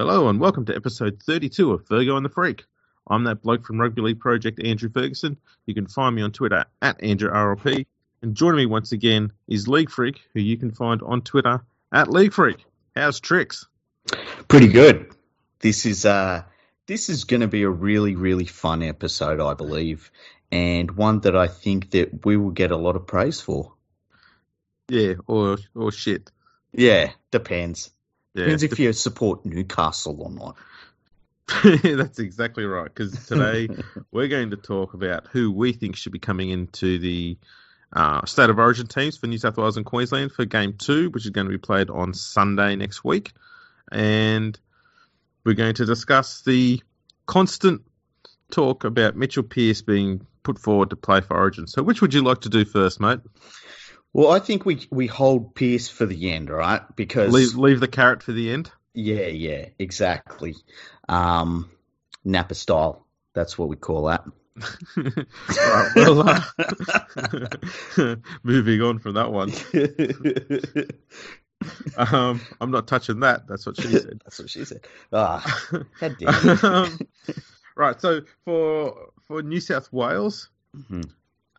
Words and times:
Hello 0.00 0.30
and 0.30 0.40
welcome 0.40 0.64
to 0.64 0.74
episode 0.74 1.22
32 1.22 1.72
of 1.72 1.84
Fergo 1.84 2.16
and 2.16 2.24
the 2.24 2.30
Freak. 2.30 2.64
I'm 3.06 3.24
that 3.24 3.42
bloke 3.42 3.66
from 3.66 3.78
Rugby 3.78 4.00
League 4.00 4.18
Project, 4.18 4.58
Andrew 4.64 4.88
Ferguson. 4.88 5.36
You 5.66 5.74
can 5.74 5.86
find 5.86 6.16
me 6.16 6.22
on 6.22 6.32
Twitter 6.32 6.64
at 6.80 6.98
AndrewRLP. 7.00 7.84
And 8.22 8.34
joining 8.34 8.56
me 8.56 8.64
once 8.64 8.92
again 8.92 9.30
is 9.46 9.68
League 9.68 9.90
Freak, 9.90 10.22
who 10.32 10.40
you 10.40 10.56
can 10.56 10.70
find 10.70 11.02
on 11.02 11.20
Twitter 11.20 11.62
at 11.92 12.08
League 12.08 12.32
Freak. 12.32 12.64
How's 12.96 13.20
tricks? 13.20 13.66
Pretty 14.48 14.68
good. 14.68 15.14
This 15.58 15.84
is 15.84 16.06
uh 16.06 16.44
this 16.86 17.10
is 17.10 17.24
going 17.24 17.42
to 17.42 17.46
be 17.46 17.64
a 17.64 17.68
really 17.68 18.14
really 18.16 18.46
fun 18.46 18.82
episode, 18.82 19.38
I 19.38 19.52
believe, 19.52 20.10
and 20.50 20.90
one 20.92 21.20
that 21.20 21.36
I 21.36 21.46
think 21.46 21.90
that 21.90 22.24
we 22.24 22.38
will 22.38 22.52
get 22.52 22.70
a 22.70 22.76
lot 22.78 22.96
of 22.96 23.06
praise 23.06 23.42
for. 23.42 23.74
Yeah, 24.88 25.16
or 25.26 25.58
or 25.74 25.92
shit. 25.92 26.30
Yeah, 26.72 27.10
depends. 27.30 27.90
Depends 28.34 28.62
if 28.62 28.78
you 28.78 28.92
support 28.92 29.44
Newcastle 29.44 30.20
or 30.20 30.30
not. 30.30 30.56
that's 31.82 32.18
exactly 32.18 32.64
right. 32.64 32.84
Because 32.84 33.26
today 33.26 33.68
we're 34.12 34.28
going 34.28 34.50
to 34.50 34.56
talk 34.56 34.94
about 34.94 35.26
who 35.26 35.50
we 35.50 35.72
think 35.72 35.96
should 35.96 36.12
be 36.12 36.18
coming 36.18 36.50
into 36.50 36.98
the 36.98 37.36
uh, 37.92 38.24
state 38.24 38.50
of 38.50 38.58
origin 38.58 38.86
teams 38.86 39.16
for 39.16 39.26
New 39.26 39.38
South 39.38 39.56
Wales 39.56 39.76
and 39.76 39.84
Queensland 39.84 40.32
for 40.32 40.44
Game 40.44 40.74
Two, 40.74 41.10
which 41.10 41.24
is 41.24 41.30
going 41.30 41.46
to 41.46 41.50
be 41.50 41.58
played 41.58 41.90
on 41.90 42.14
Sunday 42.14 42.76
next 42.76 43.04
week, 43.04 43.32
and 43.90 44.58
we're 45.44 45.54
going 45.54 45.74
to 45.74 45.84
discuss 45.84 46.42
the 46.42 46.80
constant 47.26 47.82
talk 48.52 48.84
about 48.84 49.16
Mitchell 49.16 49.42
Pearce 49.42 49.82
being 49.82 50.24
put 50.42 50.58
forward 50.58 50.90
to 50.90 50.96
play 50.96 51.20
for 51.20 51.36
Origin. 51.36 51.66
So, 51.66 51.82
which 51.82 52.00
would 52.00 52.14
you 52.14 52.22
like 52.22 52.42
to 52.42 52.48
do 52.48 52.64
first, 52.64 53.00
mate? 53.00 53.20
Well, 54.12 54.32
I 54.32 54.40
think 54.40 54.66
we 54.66 54.86
we 54.90 55.06
hold 55.06 55.54
Pearce 55.54 55.88
for 55.88 56.06
the 56.06 56.32
end, 56.32 56.50
right? 56.50 56.82
Because 56.96 57.32
Leave, 57.32 57.54
leave 57.56 57.80
the 57.80 57.88
carrot 57.88 58.22
for 58.22 58.32
the 58.32 58.50
end. 58.50 58.70
yeah, 58.94 59.26
yeah, 59.26 59.66
exactly. 59.78 60.56
Um, 61.08 61.70
Napa 62.24 62.54
style. 62.54 63.06
That's 63.34 63.56
what 63.56 63.68
we 63.68 63.76
call 63.76 64.06
that. 64.06 64.24
right, 64.96 65.92
well, 65.96 66.28
uh, 66.28 68.16
moving 68.42 68.82
on 68.82 68.98
from 68.98 69.14
that 69.14 69.32
one. 69.32 69.52
Um, 71.96 72.40
I'm 72.60 72.70
not 72.70 72.86
touching 72.86 73.20
that. 73.20 73.46
That's 73.46 73.66
what 73.66 73.76
she 73.76 73.88
said. 73.88 74.22
That's 74.24 74.38
what 74.38 74.48
she 74.48 74.64
said. 74.64 74.86
Ah, 75.12 75.44
dare 76.00 76.64
um, 76.64 76.98
right. 77.76 78.00
So 78.00 78.22
for 78.46 79.10
for 79.26 79.42
New 79.42 79.60
South 79.60 79.92
Wales, 79.92 80.48
Mhm. 80.74 81.10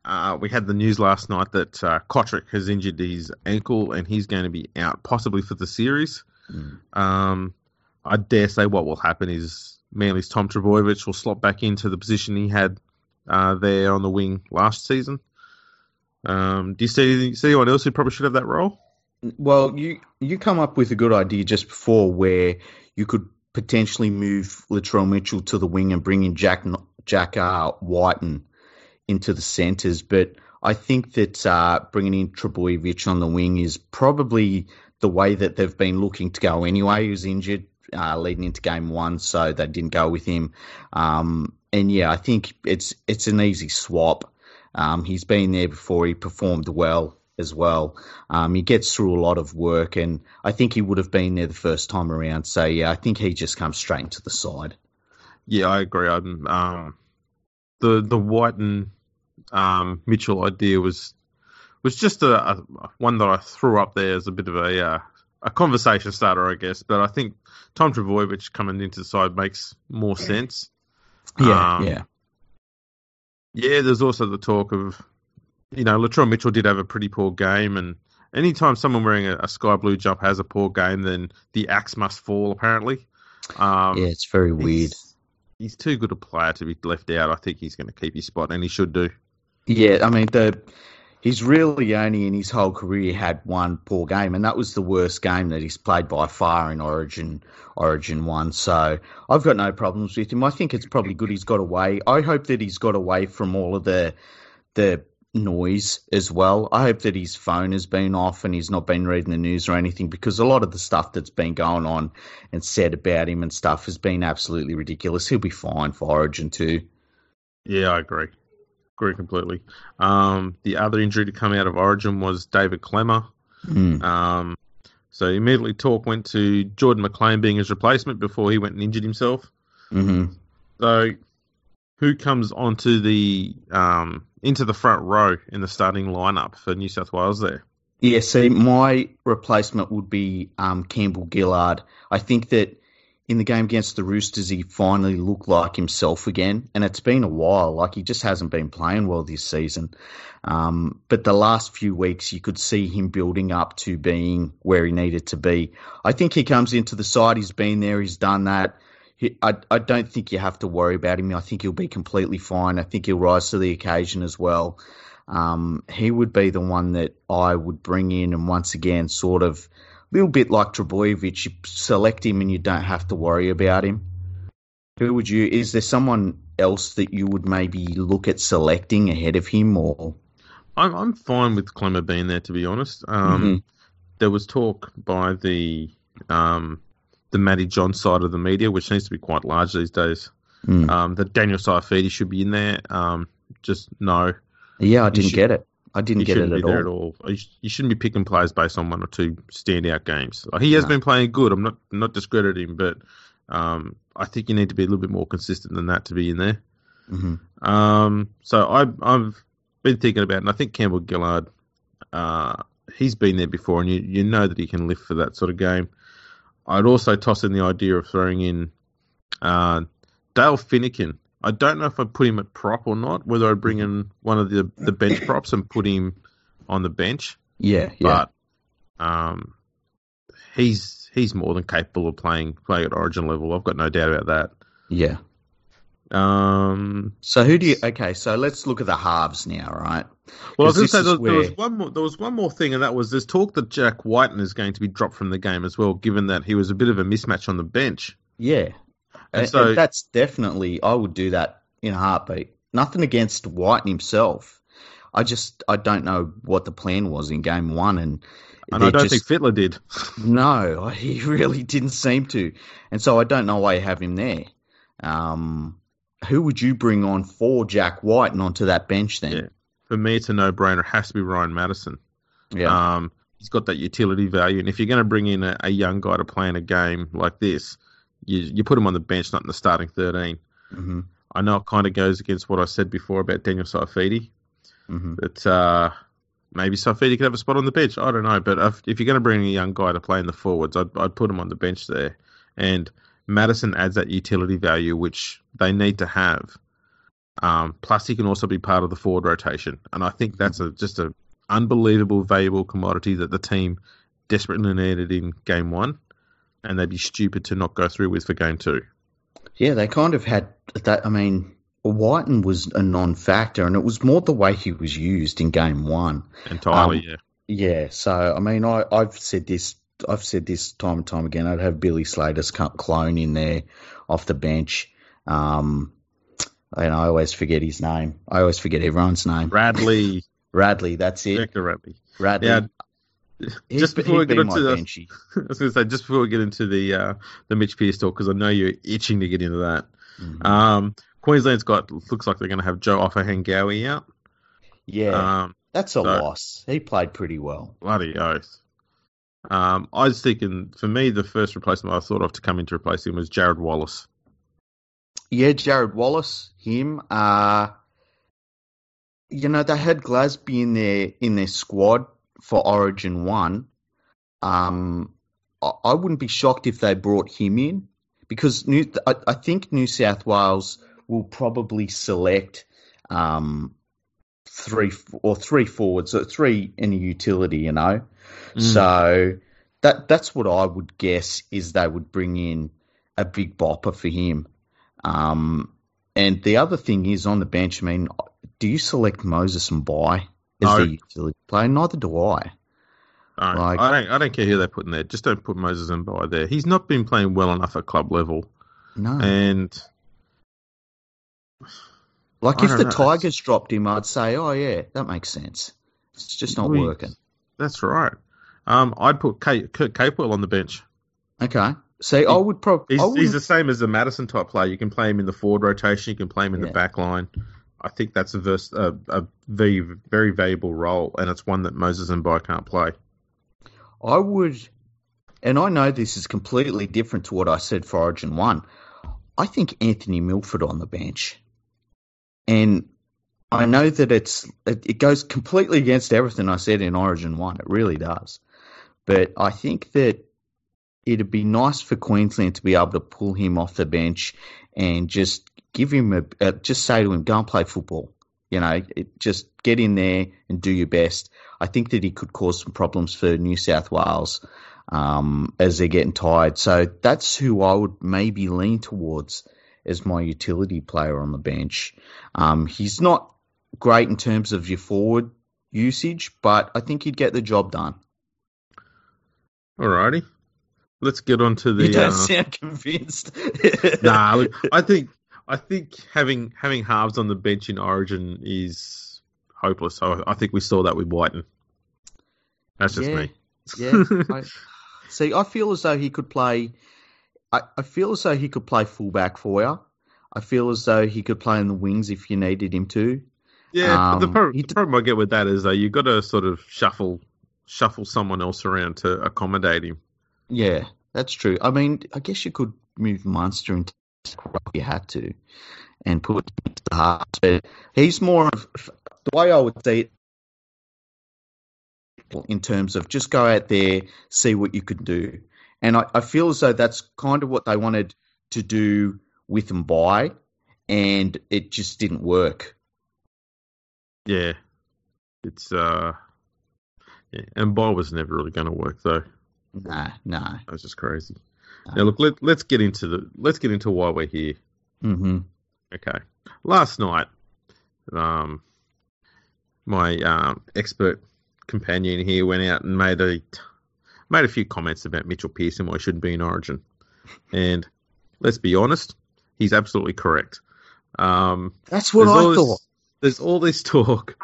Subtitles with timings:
[0.04, 4.08] Uh, we had the news last night that uh, Cotric has injured his ankle and
[4.08, 6.24] he's going to be out possibly for the series.
[6.52, 6.80] Mm.
[6.94, 7.54] Um,
[8.04, 11.98] I dare say what will happen is Manly's Tom Trbojevic will slot back into the
[11.98, 12.80] position he had
[13.28, 15.20] uh, there on the wing last season.
[16.26, 18.80] Um, do you see, see anyone else who probably should have that role?
[19.38, 22.56] Well, you you come up with a good idea just before where
[22.96, 26.66] you could potentially move Latrell Mitchell to the wing and bring in Jack
[27.06, 28.46] Jack uh, Wighton
[29.08, 33.78] into the centres, but I think that uh, bringing in Trbojevic on the wing is
[33.78, 34.68] probably
[35.00, 37.04] the way that they've been looking to go anyway.
[37.06, 40.54] He was injured uh, leading into game one, so they didn't go with him.
[40.94, 44.34] Um, and yeah, I think it's it's an easy swap.
[44.74, 46.06] Um, he's been there before.
[46.06, 47.98] He performed well as well.
[48.30, 51.36] Um, he gets through a lot of work, and I think he would have been
[51.36, 52.46] there the first time around.
[52.46, 54.76] So yeah, I think he just comes straight into the side.
[55.48, 56.08] Yeah, I agree.
[56.08, 56.96] I'm, um,
[57.82, 58.92] the the Wighton
[59.52, 61.14] um, Mitchell idea was
[61.84, 62.64] was just a, a
[62.98, 65.00] one that I threw up there as a bit of a uh,
[65.42, 66.84] a conversation starter, I guess.
[66.84, 67.36] But I think
[67.76, 70.70] Tom Trbojevic coming into the side makes more sense.
[71.40, 72.04] Yeah, Um, yeah,
[73.54, 75.02] Yeah, there's also the talk of,
[75.72, 77.96] you know, Latrell Mitchell did have a pretty poor game, and
[78.34, 81.98] anytime someone wearing a, a sky blue jump has a poor game, then the axe
[81.98, 82.52] must fall.
[82.52, 83.08] Apparently,
[83.56, 84.08] um, yeah.
[84.08, 84.92] It's very weird.
[85.62, 87.30] He's too good a player to be left out.
[87.30, 89.10] I think he's going to keep his spot, and he should do.
[89.68, 90.60] Yeah, I mean the
[91.22, 94.82] he's really only in his whole career had one poor game, and that was the
[94.82, 97.44] worst game that he's played by far in Origin
[97.76, 98.52] Origin one.
[98.52, 98.98] So
[99.30, 100.44] I've got no problems with him.
[100.44, 102.02] I think it's probably good he's got away.
[102.08, 104.16] I hope that he's got away from all of the
[104.74, 106.68] the noise as well.
[106.72, 109.70] I hope that his phone has been off and he's not been reading the news
[109.70, 112.12] or anything because a lot of the stuff that's been going on
[112.52, 115.28] and said about him and stuff has been absolutely ridiculous.
[115.28, 116.82] He'll be fine for Origin too.
[117.66, 118.28] Yeah, I agree.
[118.98, 119.62] Agree completely.
[120.00, 123.26] Um, the other injury to come out of Origin was David Klemmer.
[123.66, 124.04] Mm.
[124.04, 124.58] Um,
[125.12, 129.04] so immediately talk went to Jordan McLean being his replacement before he went and injured
[129.04, 129.50] himself.
[129.90, 130.26] hmm
[130.80, 131.12] So
[132.02, 136.90] who comes onto the um, into the front row in the starting lineup for New
[136.90, 137.64] South Wales there?
[138.00, 141.84] Yeah, see, my replacement would be um, Campbell Gillard.
[142.10, 142.82] I think that
[143.28, 147.24] in the game against the Roosters, he finally looked like himself again, and it's been
[147.24, 147.74] a while.
[147.74, 149.94] Like he just hasn't been playing well this season.
[150.44, 154.84] Um, but the last few weeks, you could see him building up to being where
[154.84, 155.74] he needed to be.
[156.04, 157.38] I think he comes into the side.
[157.38, 158.02] He's been there.
[158.02, 158.78] He's done that.
[159.22, 161.34] He, I, I don't think you have to worry about him.
[161.34, 162.80] I think he'll be completely fine.
[162.80, 164.80] I think he'll rise to the occasion as well
[165.32, 169.44] um, he would be the one that I would bring in and once again sort
[169.44, 173.50] of a little bit like Trbojevic, you select him and you don't have to worry
[173.50, 174.06] about him.
[175.00, 175.46] Who would you?
[175.46, 180.16] Is there someone else that you would maybe look at selecting ahead of him, or
[180.76, 183.06] I'm I'm fine with Klemmer being there to be honest.
[183.08, 183.64] Um, Mhm.
[184.20, 185.90] There was talk by the
[186.30, 186.82] um,
[187.32, 190.30] the Matty John side of the media, which needs to be quite large these days,
[190.68, 190.90] Mm.
[190.92, 192.80] um, that Daniel Saifiti should be in there.
[192.92, 193.28] Um,
[193.64, 194.34] just no,
[194.80, 195.66] yeah, I didn't should- get it.
[195.94, 197.16] I didn't get it at there all.
[197.22, 197.36] at all.
[197.62, 200.48] You, shouldn't be picking players based on one or two standout games.
[200.54, 200.90] Like, he has No.
[200.90, 201.52] been playing good.
[201.52, 202.98] I'm not I'm not discrediting him, but
[203.50, 206.14] um, I think you need to be a little bit more consistent than that to
[206.14, 206.62] be in there.
[207.10, 209.36] hmm Um, so I, I've
[209.84, 211.48] been thinking about, it, and I think Campbell Gillard,
[212.14, 212.56] uh,
[212.96, 215.50] he's been there before, and you, you know that he can lift for that sort
[215.52, 215.90] of game.
[216.72, 218.72] I'd also toss in the idea of throwing in
[219.42, 219.82] uh,
[220.34, 221.18] Dale Finucane.
[221.44, 224.12] I don't know if I'd put him at prop or not, whether I'd bring in
[224.22, 226.16] one of the, the bench props and put him
[226.70, 227.38] on the bench.
[227.58, 228.26] Yeah, yeah.
[229.00, 229.54] But um,
[230.56, 233.54] he's he's more than capable of playing playing at Origin level.
[233.54, 234.52] I've got no doubt about that.
[234.90, 235.18] Yeah.
[236.12, 237.76] Um, So who do you?
[237.84, 240.06] Okay, so let's look at the halves now, right?
[240.58, 241.90] well, I was going to say there, there was one more.
[241.90, 244.74] There was one more thing, and that was there's talk that Jack Wighton is going
[244.74, 247.00] to be dropped from the game as well, given that he was a bit of
[247.00, 248.18] a mismatch on the bench.
[248.38, 248.70] Yeah,
[249.34, 252.56] And and, so- and that's definitely I would do that in a heartbeat.
[252.74, 254.62] Nothing against White himself.
[255.14, 258.24] I just I don't know what the plan was in game one, and
[258.72, 259.78] And I don't just- think Fittler did.
[260.24, 262.52] No, he really didn't seem to,
[262.92, 264.46] and so I don't know why you have him there.
[265.04, 265.78] Um,
[266.28, 269.32] who would you bring on for Jack White and onto that bench then?
[269.32, 269.48] Yeah.
[269.86, 270.82] For me, it's a no-brainer.
[270.82, 271.98] It has to be Ryan Matterson.
[272.54, 275.58] Yeah, Um, he's got that utility value, and if you're going to bring in a,
[275.62, 277.78] a young guy to play in a game like this,
[278.26, 280.38] you you put him on the bench, not in the starting thirteen.
[280.70, 281.02] hmm
[281.34, 284.30] I know it kind of goes against what I said before about Daniel Saifiti,
[284.88, 285.92] hmm that uh,
[286.54, 287.98] maybe Saifiti could have a spot on the bench.
[287.98, 290.20] I don't know, but if, if you're going to bring a young guy to play
[290.20, 292.18] in the forwards, I'd, I'd put him on the bench there.
[292.58, 292.92] And
[293.34, 296.58] Matterson adds that utility value, which they need to have.
[297.42, 300.60] Um, plus, he can also be part of the forward rotation, and I think that's
[300.60, 301.16] a just an
[301.50, 303.80] unbelievable, valuable commodity that the team
[304.28, 305.98] desperately needed in game one,
[306.64, 308.82] and they'd be stupid to not go through with for game two.
[309.56, 310.50] Yeah, they kind of had
[310.84, 311.06] that.
[311.06, 315.42] I mean, Wighton was a non-factor, and it was more the way he was used
[315.42, 316.24] in game one.
[316.50, 317.16] Entirely, Um, yeah.
[317.48, 319.76] Yeah, so I mean, I, I've said this,
[320.08, 321.48] I've said this time and time again.
[321.48, 323.64] I'd have Billy Slater's clone in there
[324.10, 324.92] off the bench.
[325.28, 325.94] Um,
[326.76, 328.20] and I always forget his name.
[328.28, 329.50] I always forget everyone's name.
[329.50, 331.38] Radley, Radley, that's it.
[331.38, 331.96] Victor Radley.
[332.20, 332.48] Radley.
[332.48, 332.62] Yeah,
[333.70, 335.08] just before we get into the- benchy.
[335.36, 337.14] I was going to say just before we get into the uh,
[337.48, 339.86] the Mitch Pearce talk because I know you're itching to get into that.
[340.22, 340.46] Mhm.
[340.46, 344.06] Um, Queensland's got looks like they're going to have Joe Ofahengaue out.
[344.86, 346.64] yeah, Um, that's a so- loss.
[346.68, 347.76] He played pretty well.
[347.80, 348.58] bloody oath.
[349.50, 352.68] Um, I was thinking for me the first replacement I thought of to come in
[352.68, 354.08] to replace him was Jarrod Wallace.
[355.30, 357.02] Yeah, Jarrod Wallace, him.
[357.10, 357.70] Uh,
[359.30, 362.06] you know, they had Glasby in their in their squad
[362.42, 363.68] for Origin One.
[364.42, 365.14] Um,
[365.62, 367.88] I, I wouldn't be shocked if they brought him in
[368.28, 372.66] because New, I, I think New South Wales will probably select
[373.10, 373.76] um,
[374.54, 374.92] three
[375.24, 377.60] or three forwards, or three in a utility.
[377.60, 378.02] You know,
[378.56, 378.62] Mm.
[378.62, 379.38] so
[379.82, 382.70] that that's what I would guess is they would bring in
[383.18, 384.48] a big bopper for him.
[385.04, 385.72] Um,
[386.16, 387.82] and the other thing is on the bench.
[387.82, 388.08] I mean,
[388.60, 390.28] do you select Moses Mbye as
[390.62, 390.78] No.
[390.80, 391.68] the utility player?
[391.68, 392.52] Neither do I.
[393.38, 395.04] I, Like- I don't I don't care who they put in there.
[395.04, 396.46] Just don't put Moses Mbye there.
[396.48, 398.46] He's not been playing well enough at club level,
[398.96, 399.18] No.
[399.20, 399.72] and
[402.42, 402.90] like if the know.
[402.90, 405.72] Tigers dropped him, I'd say, oh yeah, that makes sense.
[406.14, 407.14] It's just not We- working.
[407.58, 408.14] that's right.
[408.68, 410.84] Um, I'd put Kate, Kurt Capewell on the bench.
[411.42, 411.72] Okay.
[412.02, 412.98] See, I would probably.
[412.98, 414.68] He's, he's the same as the Matterson type player.
[414.68, 416.12] You can play him in the forward rotation.
[416.12, 416.68] You can play him in Yeah.
[416.68, 417.28] the back line.
[417.80, 421.74] I think that's a, vers- a, a very very valuable role, and it's one that
[421.74, 422.92] Moses Mbye can't play.
[424.04, 424.58] I would,
[425.44, 428.62] and I know this is completely different to what I said for Origin 1.
[429.38, 431.40] I think Anthony Milford on the bench.
[432.48, 432.90] And
[433.52, 437.58] I know that it's it, it goes completely against everything I said in Origin 1.
[437.58, 438.40] It really does.
[439.06, 440.24] But I think that
[441.06, 444.36] it'd be nice for Queensland to be able to pull him off the bench
[444.76, 448.14] and just give him a, a just say to him, go and play football.
[448.50, 451.32] You know, it, just get in there and do your best.
[451.60, 454.46] I think that he could cause some problems for New South Wales
[454.90, 456.58] um, as they're getting tired.
[456.58, 459.48] So that's who I would maybe lean towards
[459.86, 461.96] as my utility player on the bench.
[462.36, 463.32] Um, he's not
[463.80, 465.32] great in terms of your forward
[465.72, 467.96] usage, but I think he'd get the job done.
[469.80, 470.24] Alrighty,
[471.00, 471.88] let's get on to the.
[471.88, 473.32] you don't uh, sound convinced.
[474.04, 475.10] nah, look, I think
[475.48, 479.22] I think having having halves on the bench in Origin is
[479.56, 480.00] hopeless.
[480.02, 481.44] I, I think we saw that with Wighton.
[482.78, 483.32] That's just yeah, me.
[483.78, 484.04] yeah.
[484.30, 484.44] I,
[485.10, 486.74] see, I feel as though he could play.
[487.52, 489.80] I, I feel as though he could play fullback for you.
[490.34, 493.22] I feel as though he could play in the wings if you needed him to.
[493.74, 496.04] Yeah, the, Um, pro- he the problem I get with that is though you've got
[496.04, 497.22] to sort of shuffle
[497.66, 500.00] shuffle someone else around to accommodate him.
[500.50, 501.58] Yeah, that's true.
[501.62, 503.94] I mean, I guess you could move Munster into
[504.26, 504.36] if
[504.74, 505.34] you had to,
[506.06, 507.24] and put him into the half.
[507.42, 508.68] But he's more of
[509.24, 510.12] the way I would see it
[512.48, 515.42] in terms of just go out there, see what you could do,
[515.82, 518.14] And I, I feel as though that's kind of what they wanted
[518.52, 520.36] to do with Mbye,
[520.88, 522.76] and it just didn't work.
[524.26, 524.54] Yeah,
[525.44, 526.14] it's uh,
[527.32, 529.24] yeah, and Mbye was never really going to work though.
[529.74, 530.60] Nah, nah.
[530.66, 531.36] That was just crazy.
[531.96, 534.54] Now look, let, let's get into the let's get into why we're here.
[535.04, 535.40] Mm-hmm.
[535.96, 536.20] Okay.
[536.64, 537.28] Last night,
[538.14, 538.62] um,
[539.86, 541.24] my um, expert
[541.68, 543.42] companion here went out and made a
[544.32, 546.82] made a few comments about Mitchell Pearson why he shouldn't be in Origin,
[547.52, 547.86] and
[548.40, 549.16] let's be honest,
[549.60, 550.62] he's absolutely correct.
[551.20, 552.80] Um, That's what there's I all thought.
[552.80, 552.88] This,
[553.22, 554.36] there's all this talk,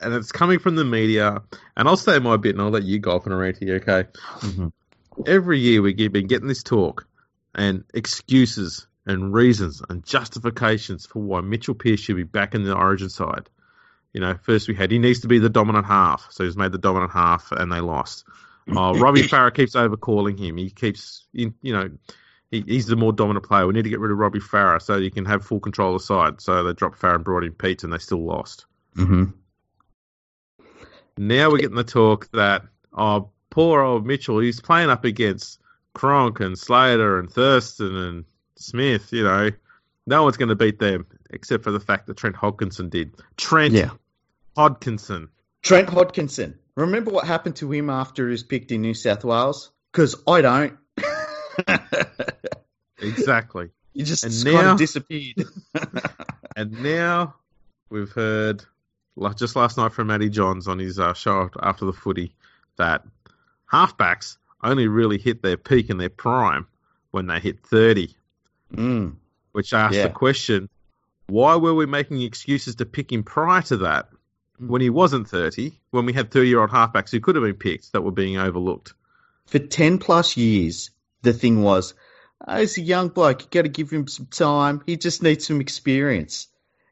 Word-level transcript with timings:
and 0.00 0.14
it's 0.14 0.32
coming 0.32 0.58
from 0.58 0.76
the 0.76 0.84
media. 0.84 1.42
And 1.76 1.88
I'll 1.88 1.96
say 1.96 2.18
my 2.18 2.36
bit, 2.36 2.54
and 2.54 2.62
I'll 2.62 2.70
let 2.70 2.84
you 2.84 2.98
go 2.98 3.12
off 3.12 3.24
and 3.24 3.34
a 3.34 3.36
rant 3.36 3.58
here. 3.58 3.76
Okay. 3.76 4.08
Mm-hmm. 4.40 4.68
Every 5.26 5.58
year 5.58 5.82
we've 5.82 6.12
been 6.12 6.28
getting 6.28 6.48
this 6.48 6.62
talk 6.62 7.06
and 7.54 7.84
excuses 7.92 8.86
and 9.06 9.32
reasons 9.32 9.82
and 9.88 10.04
justifications 10.04 11.06
for 11.06 11.20
why 11.20 11.40
Mitchell 11.40 11.74
Pearce 11.74 12.00
should 12.00 12.16
be 12.16 12.22
back 12.22 12.54
in 12.54 12.64
the 12.64 12.74
Origin 12.74 13.10
side. 13.10 13.48
You 14.12 14.20
know, 14.20 14.36
first 14.42 14.68
we 14.68 14.74
had 14.74 14.90
he 14.90 14.98
needs 14.98 15.20
to 15.20 15.28
be 15.28 15.38
the 15.38 15.48
dominant 15.48 15.86
half, 15.86 16.28
so 16.30 16.44
he's 16.44 16.56
made 16.56 16.72
the 16.72 16.78
dominant 16.78 17.12
half, 17.12 17.52
and 17.52 17.70
they 17.70 17.80
lost. 17.80 18.24
Oh, 18.68 18.94
Robbie 18.94 19.22
Farah 19.22 19.54
keeps 19.54 19.74
overcalling 19.74 20.38
him. 20.38 20.56
He 20.56 20.70
keeps, 20.70 21.26
in, 21.34 21.54
you 21.62 21.72
know, 21.72 21.90
he, 22.50 22.62
he's 22.66 22.86
the 22.86 22.96
more 22.96 23.12
dominant 23.12 23.46
player. 23.46 23.66
We 23.66 23.72
need 23.72 23.84
to 23.84 23.90
get 23.90 24.00
rid 24.00 24.12
of 24.12 24.18
Robbie 24.18 24.40
Farah 24.40 24.80
so 24.80 24.96
you 24.96 25.10
can 25.10 25.24
have 25.24 25.44
full 25.44 25.60
control 25.60 25.94
of 25.94 26.02
the 26.02 26.06
side. 26.06 26.40
So 26.40 26.62
they 26.62 26.72
dropped 26.72 27.00
Farah 27.00 27.16
and 27.16 27.24
brought 27.24 27.44
in 27.44 27.52
Pete, 27.52 27.84
and 27.84 27.92
they 27.92 27.98
still 27.98 28.24
lost. 28.24 28.66
Mm-hmm. 28.96 29.24
Now 31.18 31.50
we're 31.50 31.58
getting 31.58 31.76
the 31.76 31.84
talk 31.84 32.30
that 32.32 32.62
oh, 32.92 33.30
poor 33.50 33.82
old 33.82 34.06
Mitchell, 34.06 34.38
he's 34.38 34.60
playing 34.60 34.90
up 34.90 35.04
against 35.04 35.58
Cronk 35.94 36.40
and 36.40 36.58
Slater 36.58 37.18
and 37.18 37.30
Thurston 37.30 37.96
and 37.96 38.24
Smith. 38.56 39.12
You 39.12 39.24
know, 39.24 39.50
no 40.06 40.22
one's 40.22 40.36
going 40.36 40.48
to 40.48 40.56
beat 40.56 40.78
them 40.78 41.06
except 41.30 41.64
for 41.64 41.70
the 41.70 41.80
fact 41.80 42.06
that 42.06 42.16
Trent 42.16 42.36
Hodkinson 42.36 42.90
did. 42.90 43.12
Trent 43.36 43.74
Yeah. 43.74 43.90
Hodkinson. 44.56 45.28
Trent 45.62 45.88
Hodkinson. 45.88 46.54
Remember 46.76 47.10
what 47.10 47.26
happened 47.26 47.56
to 47.56 47.70
him 47.70 47.90
after 47.90 48.26
he 48.26 48.30
was 48.32 48.42
picked 48.42 48.72
in 48.72 48.80
New 48.82 48.94
South 48.94 49.24
Wales? 49.24 49.70
Because 49.92 50.16
I 50.26 50.40
don't. 50.40 50.76
Exactly. 53.02 53.70
you 53.94 54.04
just 54.04 54.24
And 54.24 54.54
kind 54.54 54.66
now- 54.66 54.72
of 54.72 54.78
disappeared. 54.78 55.36
And 56.56 56.82
now 56.82 57.36
we've 57.88 58.10
heard, 58.10 58.62
like 59.16 59.36
just 59.36 59.56
last 59.56 59.78
night 59.78 59.92
from 59.92 60.08
Matty 60.08 60.28
Johns 60.28 60.68
on 60.68 60.78
his 60.78 60.98
uh, 60.98 61.14
show 61.14 61.48
after 61.62 61.86
the 61.86 61.92
footy, 61.94 62.34
that 62.76 63.04
halfbacks 63.72 64.36
only 64.62 64.86
really 64.88 65.16
hit 65.16 65.40
their 65.42 65.56
peak 65.56 65.88
and 65.88 65.98
their 65.98 66.10
prime 66.10 66.66
when 67.12 67.28
they 67.28 67.38
hit 67.40 67.60
30, 67.64 68.14
mm. 68.74 69.14
which 69.52 69.72
asks 69.72 69.96
Yeah. 69.96 70.08
the 70.08 70.10
question 70.12 70.68
why 71.28 71.54
were 71.56 71.72
we 71.72 71.86
making 71.86 72.20
excuses 72.20 72.74
to 72.74 72.84
pick 72.84 73.10
him 73.12 73.22
prior 73.22 73.62
to 73.62 73.78
that 73.78 74.08
Mm. 74.60 74.68
when 74.68 74.80
he 74.82 74.90
wasn't 74.90 75.28
30, 75.28 75.78
when 75.90 76.06
we 76.06 76.12
had 76.12 76.30
30 76.30 76.48
year 76.48 76.60
old 76.60 76.70
halfbacks 76.70 77.10
who 77.10 77.20
could 77.20 77.34
have 77.36 77.44
been 77.44 77.54
picked 77.54 77.92
that 77.92 78.02
were 78.02 78.10
being 78.10 78.36
overlooked? 78.36 78.94
For 79.46 79.58
10 79.58 79.98
plus 79.98 80.36
years, 80.36 80.90
the 81.22 81.32
thing 81.32 81.62
was, 81.62 81.94
oh, 82.46 82.58
he's 82.58 82.76
a 82.78 82.82
young 82.82 83.08
bloke. 83.08 83.42
you 83.42 83.48
got 83.50 83.62
to 83.62 83.68
give 83.68 83.90
him 83.90 84.06
some 84.06 84.26
time. 84.26 84.82
He 84.86 84.96
just 84.96 85.22
needs 85.22 85.46
some 85.46 85.60
experience. 85.60 86.48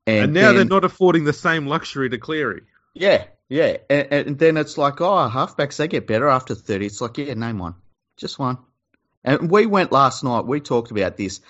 And, 0.07 0.25
And, 0.25 0.35
now 0.35 0.53
they're 0.53 0.65
not 0.65 0.85
affording 0.85 1.25
the 1.25 1.33
same 1.33 1.67
luxury 1.67 2.09
to 2.09 2.19
Cleary. 2.19 2.63
Yeah, 2.95 3.25
yeah. 3.49 3.77
And, 3.91 4.09
and 4.13 4.39
then 4.39 4.57
it's 4.57 4.79
like, 4.79 5.01
oh, 5.01 5.29
halfbacks, 5.29 5.77
they 5.77 5.89
get 5.89 6.07
better 6.07 6.29
after 6.29 6.55
30. 6.55 6.87
It's 6.87 7.01
like, 7.01 7.19
yeah, 7.19 7.35
name 7.35 7.59
one. 7.59 7.75
Just 8.17 8.39
one. 8.39 8.59
And 9.23 9.51
we 9.51 9.67
went 9.67 9.93
last 9.93 10.25
night, 10.25 10.47
we 10.47 10.61
talked 10.61 10.91
about 10.91 11.17
this. 11.17 11.41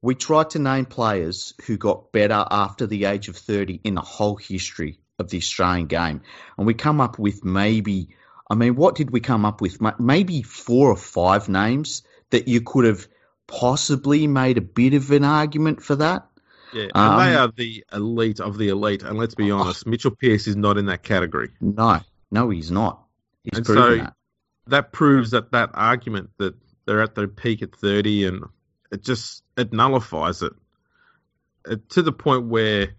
We 0.00 0.14
tried 0.14 0.50
to 0.50 0.60
name 0.60 0.84
players 0.84 1.54
who 1.66 1.76
got 1.76 2.12
better 2.12 2.44
after 2.48 2.86
the 2.86 3.06
age 3.06 3.28
of 3.28 3.36
30 3.36 3.80
in 3.82 3.96
the 3.96 4.00
whole 4.00 4.36
history 4.36 5.00
of 5.18 5.30
the 5.30 5.38
Australian 5.38 5.86
game. 5.86 6.22
And 6.56 6.66
we 6.66 6.74
come 6.74 7.00
up 7.00 7.18
with 7.18 7.44
maybe, 7.44 8.08
I 8.50 8.54
mean, 8.54 8.76
what 8.76 8.94
did 8.94 9.10
we 9.10 9.20
come 9.20 9.44
up 9.44 9.60
with? 9.60 9.78
Maybe 9.98 10.42
four 10.42 10.90
or 10.90 10.96
five 10.96 11.48
names 11.48 12.02
that 12.30 12.48
you 12.48 12.60
could 12.60 12.84
have 12.84 13.06
possibly 13.46 14.26
made 14.26 14.58
a 14.58 14.62
bit 14.62 14.94
of 14.94 15.10
an 15.10 15.24
argument 15.24 15.82
for 15.82 15.96
that. 15.96 16.26
Yeah, 16.72 16.88
and 16.94 17.20
they 17.20 17.34
Um, 17.36 17.48
are 17.48 17.52
the 17.56 17.84
elite 17.92 18.40
of 18.40 18.58
the 18.58 18.68
elite. 18.68 19.02
And 19.02 19.18
let's 19.18 19.34
be 19.34 19.50
honest, 19.50 19.86
Mitchell 19.86 20.10
Pearce 20.14 20.46
is 20.46 20.56
not 20.56 20.76
in 20.76 20.86
that 20.86 21.02
category. 21.02 21.50
No, 21.60 22.00
no, 22.30 22.50
he's 22.50 22.70
not. 22.70 23.02
He's 23.42 23.56
And 23.58 23.66
so- 23.66 23.96
that. 23.96 24.14
that 24.66 24.92
proves 24.92 25.30
that 25.30 25.50
that 25.52 25.70
argument 25.72 26.30
that 26.36 26.54
they're 26.84 27.00
at 27.02 27.14
their 27.14 27.28
peak 27.28 27.62
at 27.62 27.74
30 27.74 28.26
and 28.26 28.44
it 28.90 29.02
just 29.02 29.42
it 29.56 29.72
nullifies 29.72 30.42
It- 30.42 31.88
to 31.90 32.02
the 32.02 32.12
point 32.12 32.46
where 32.46 32.90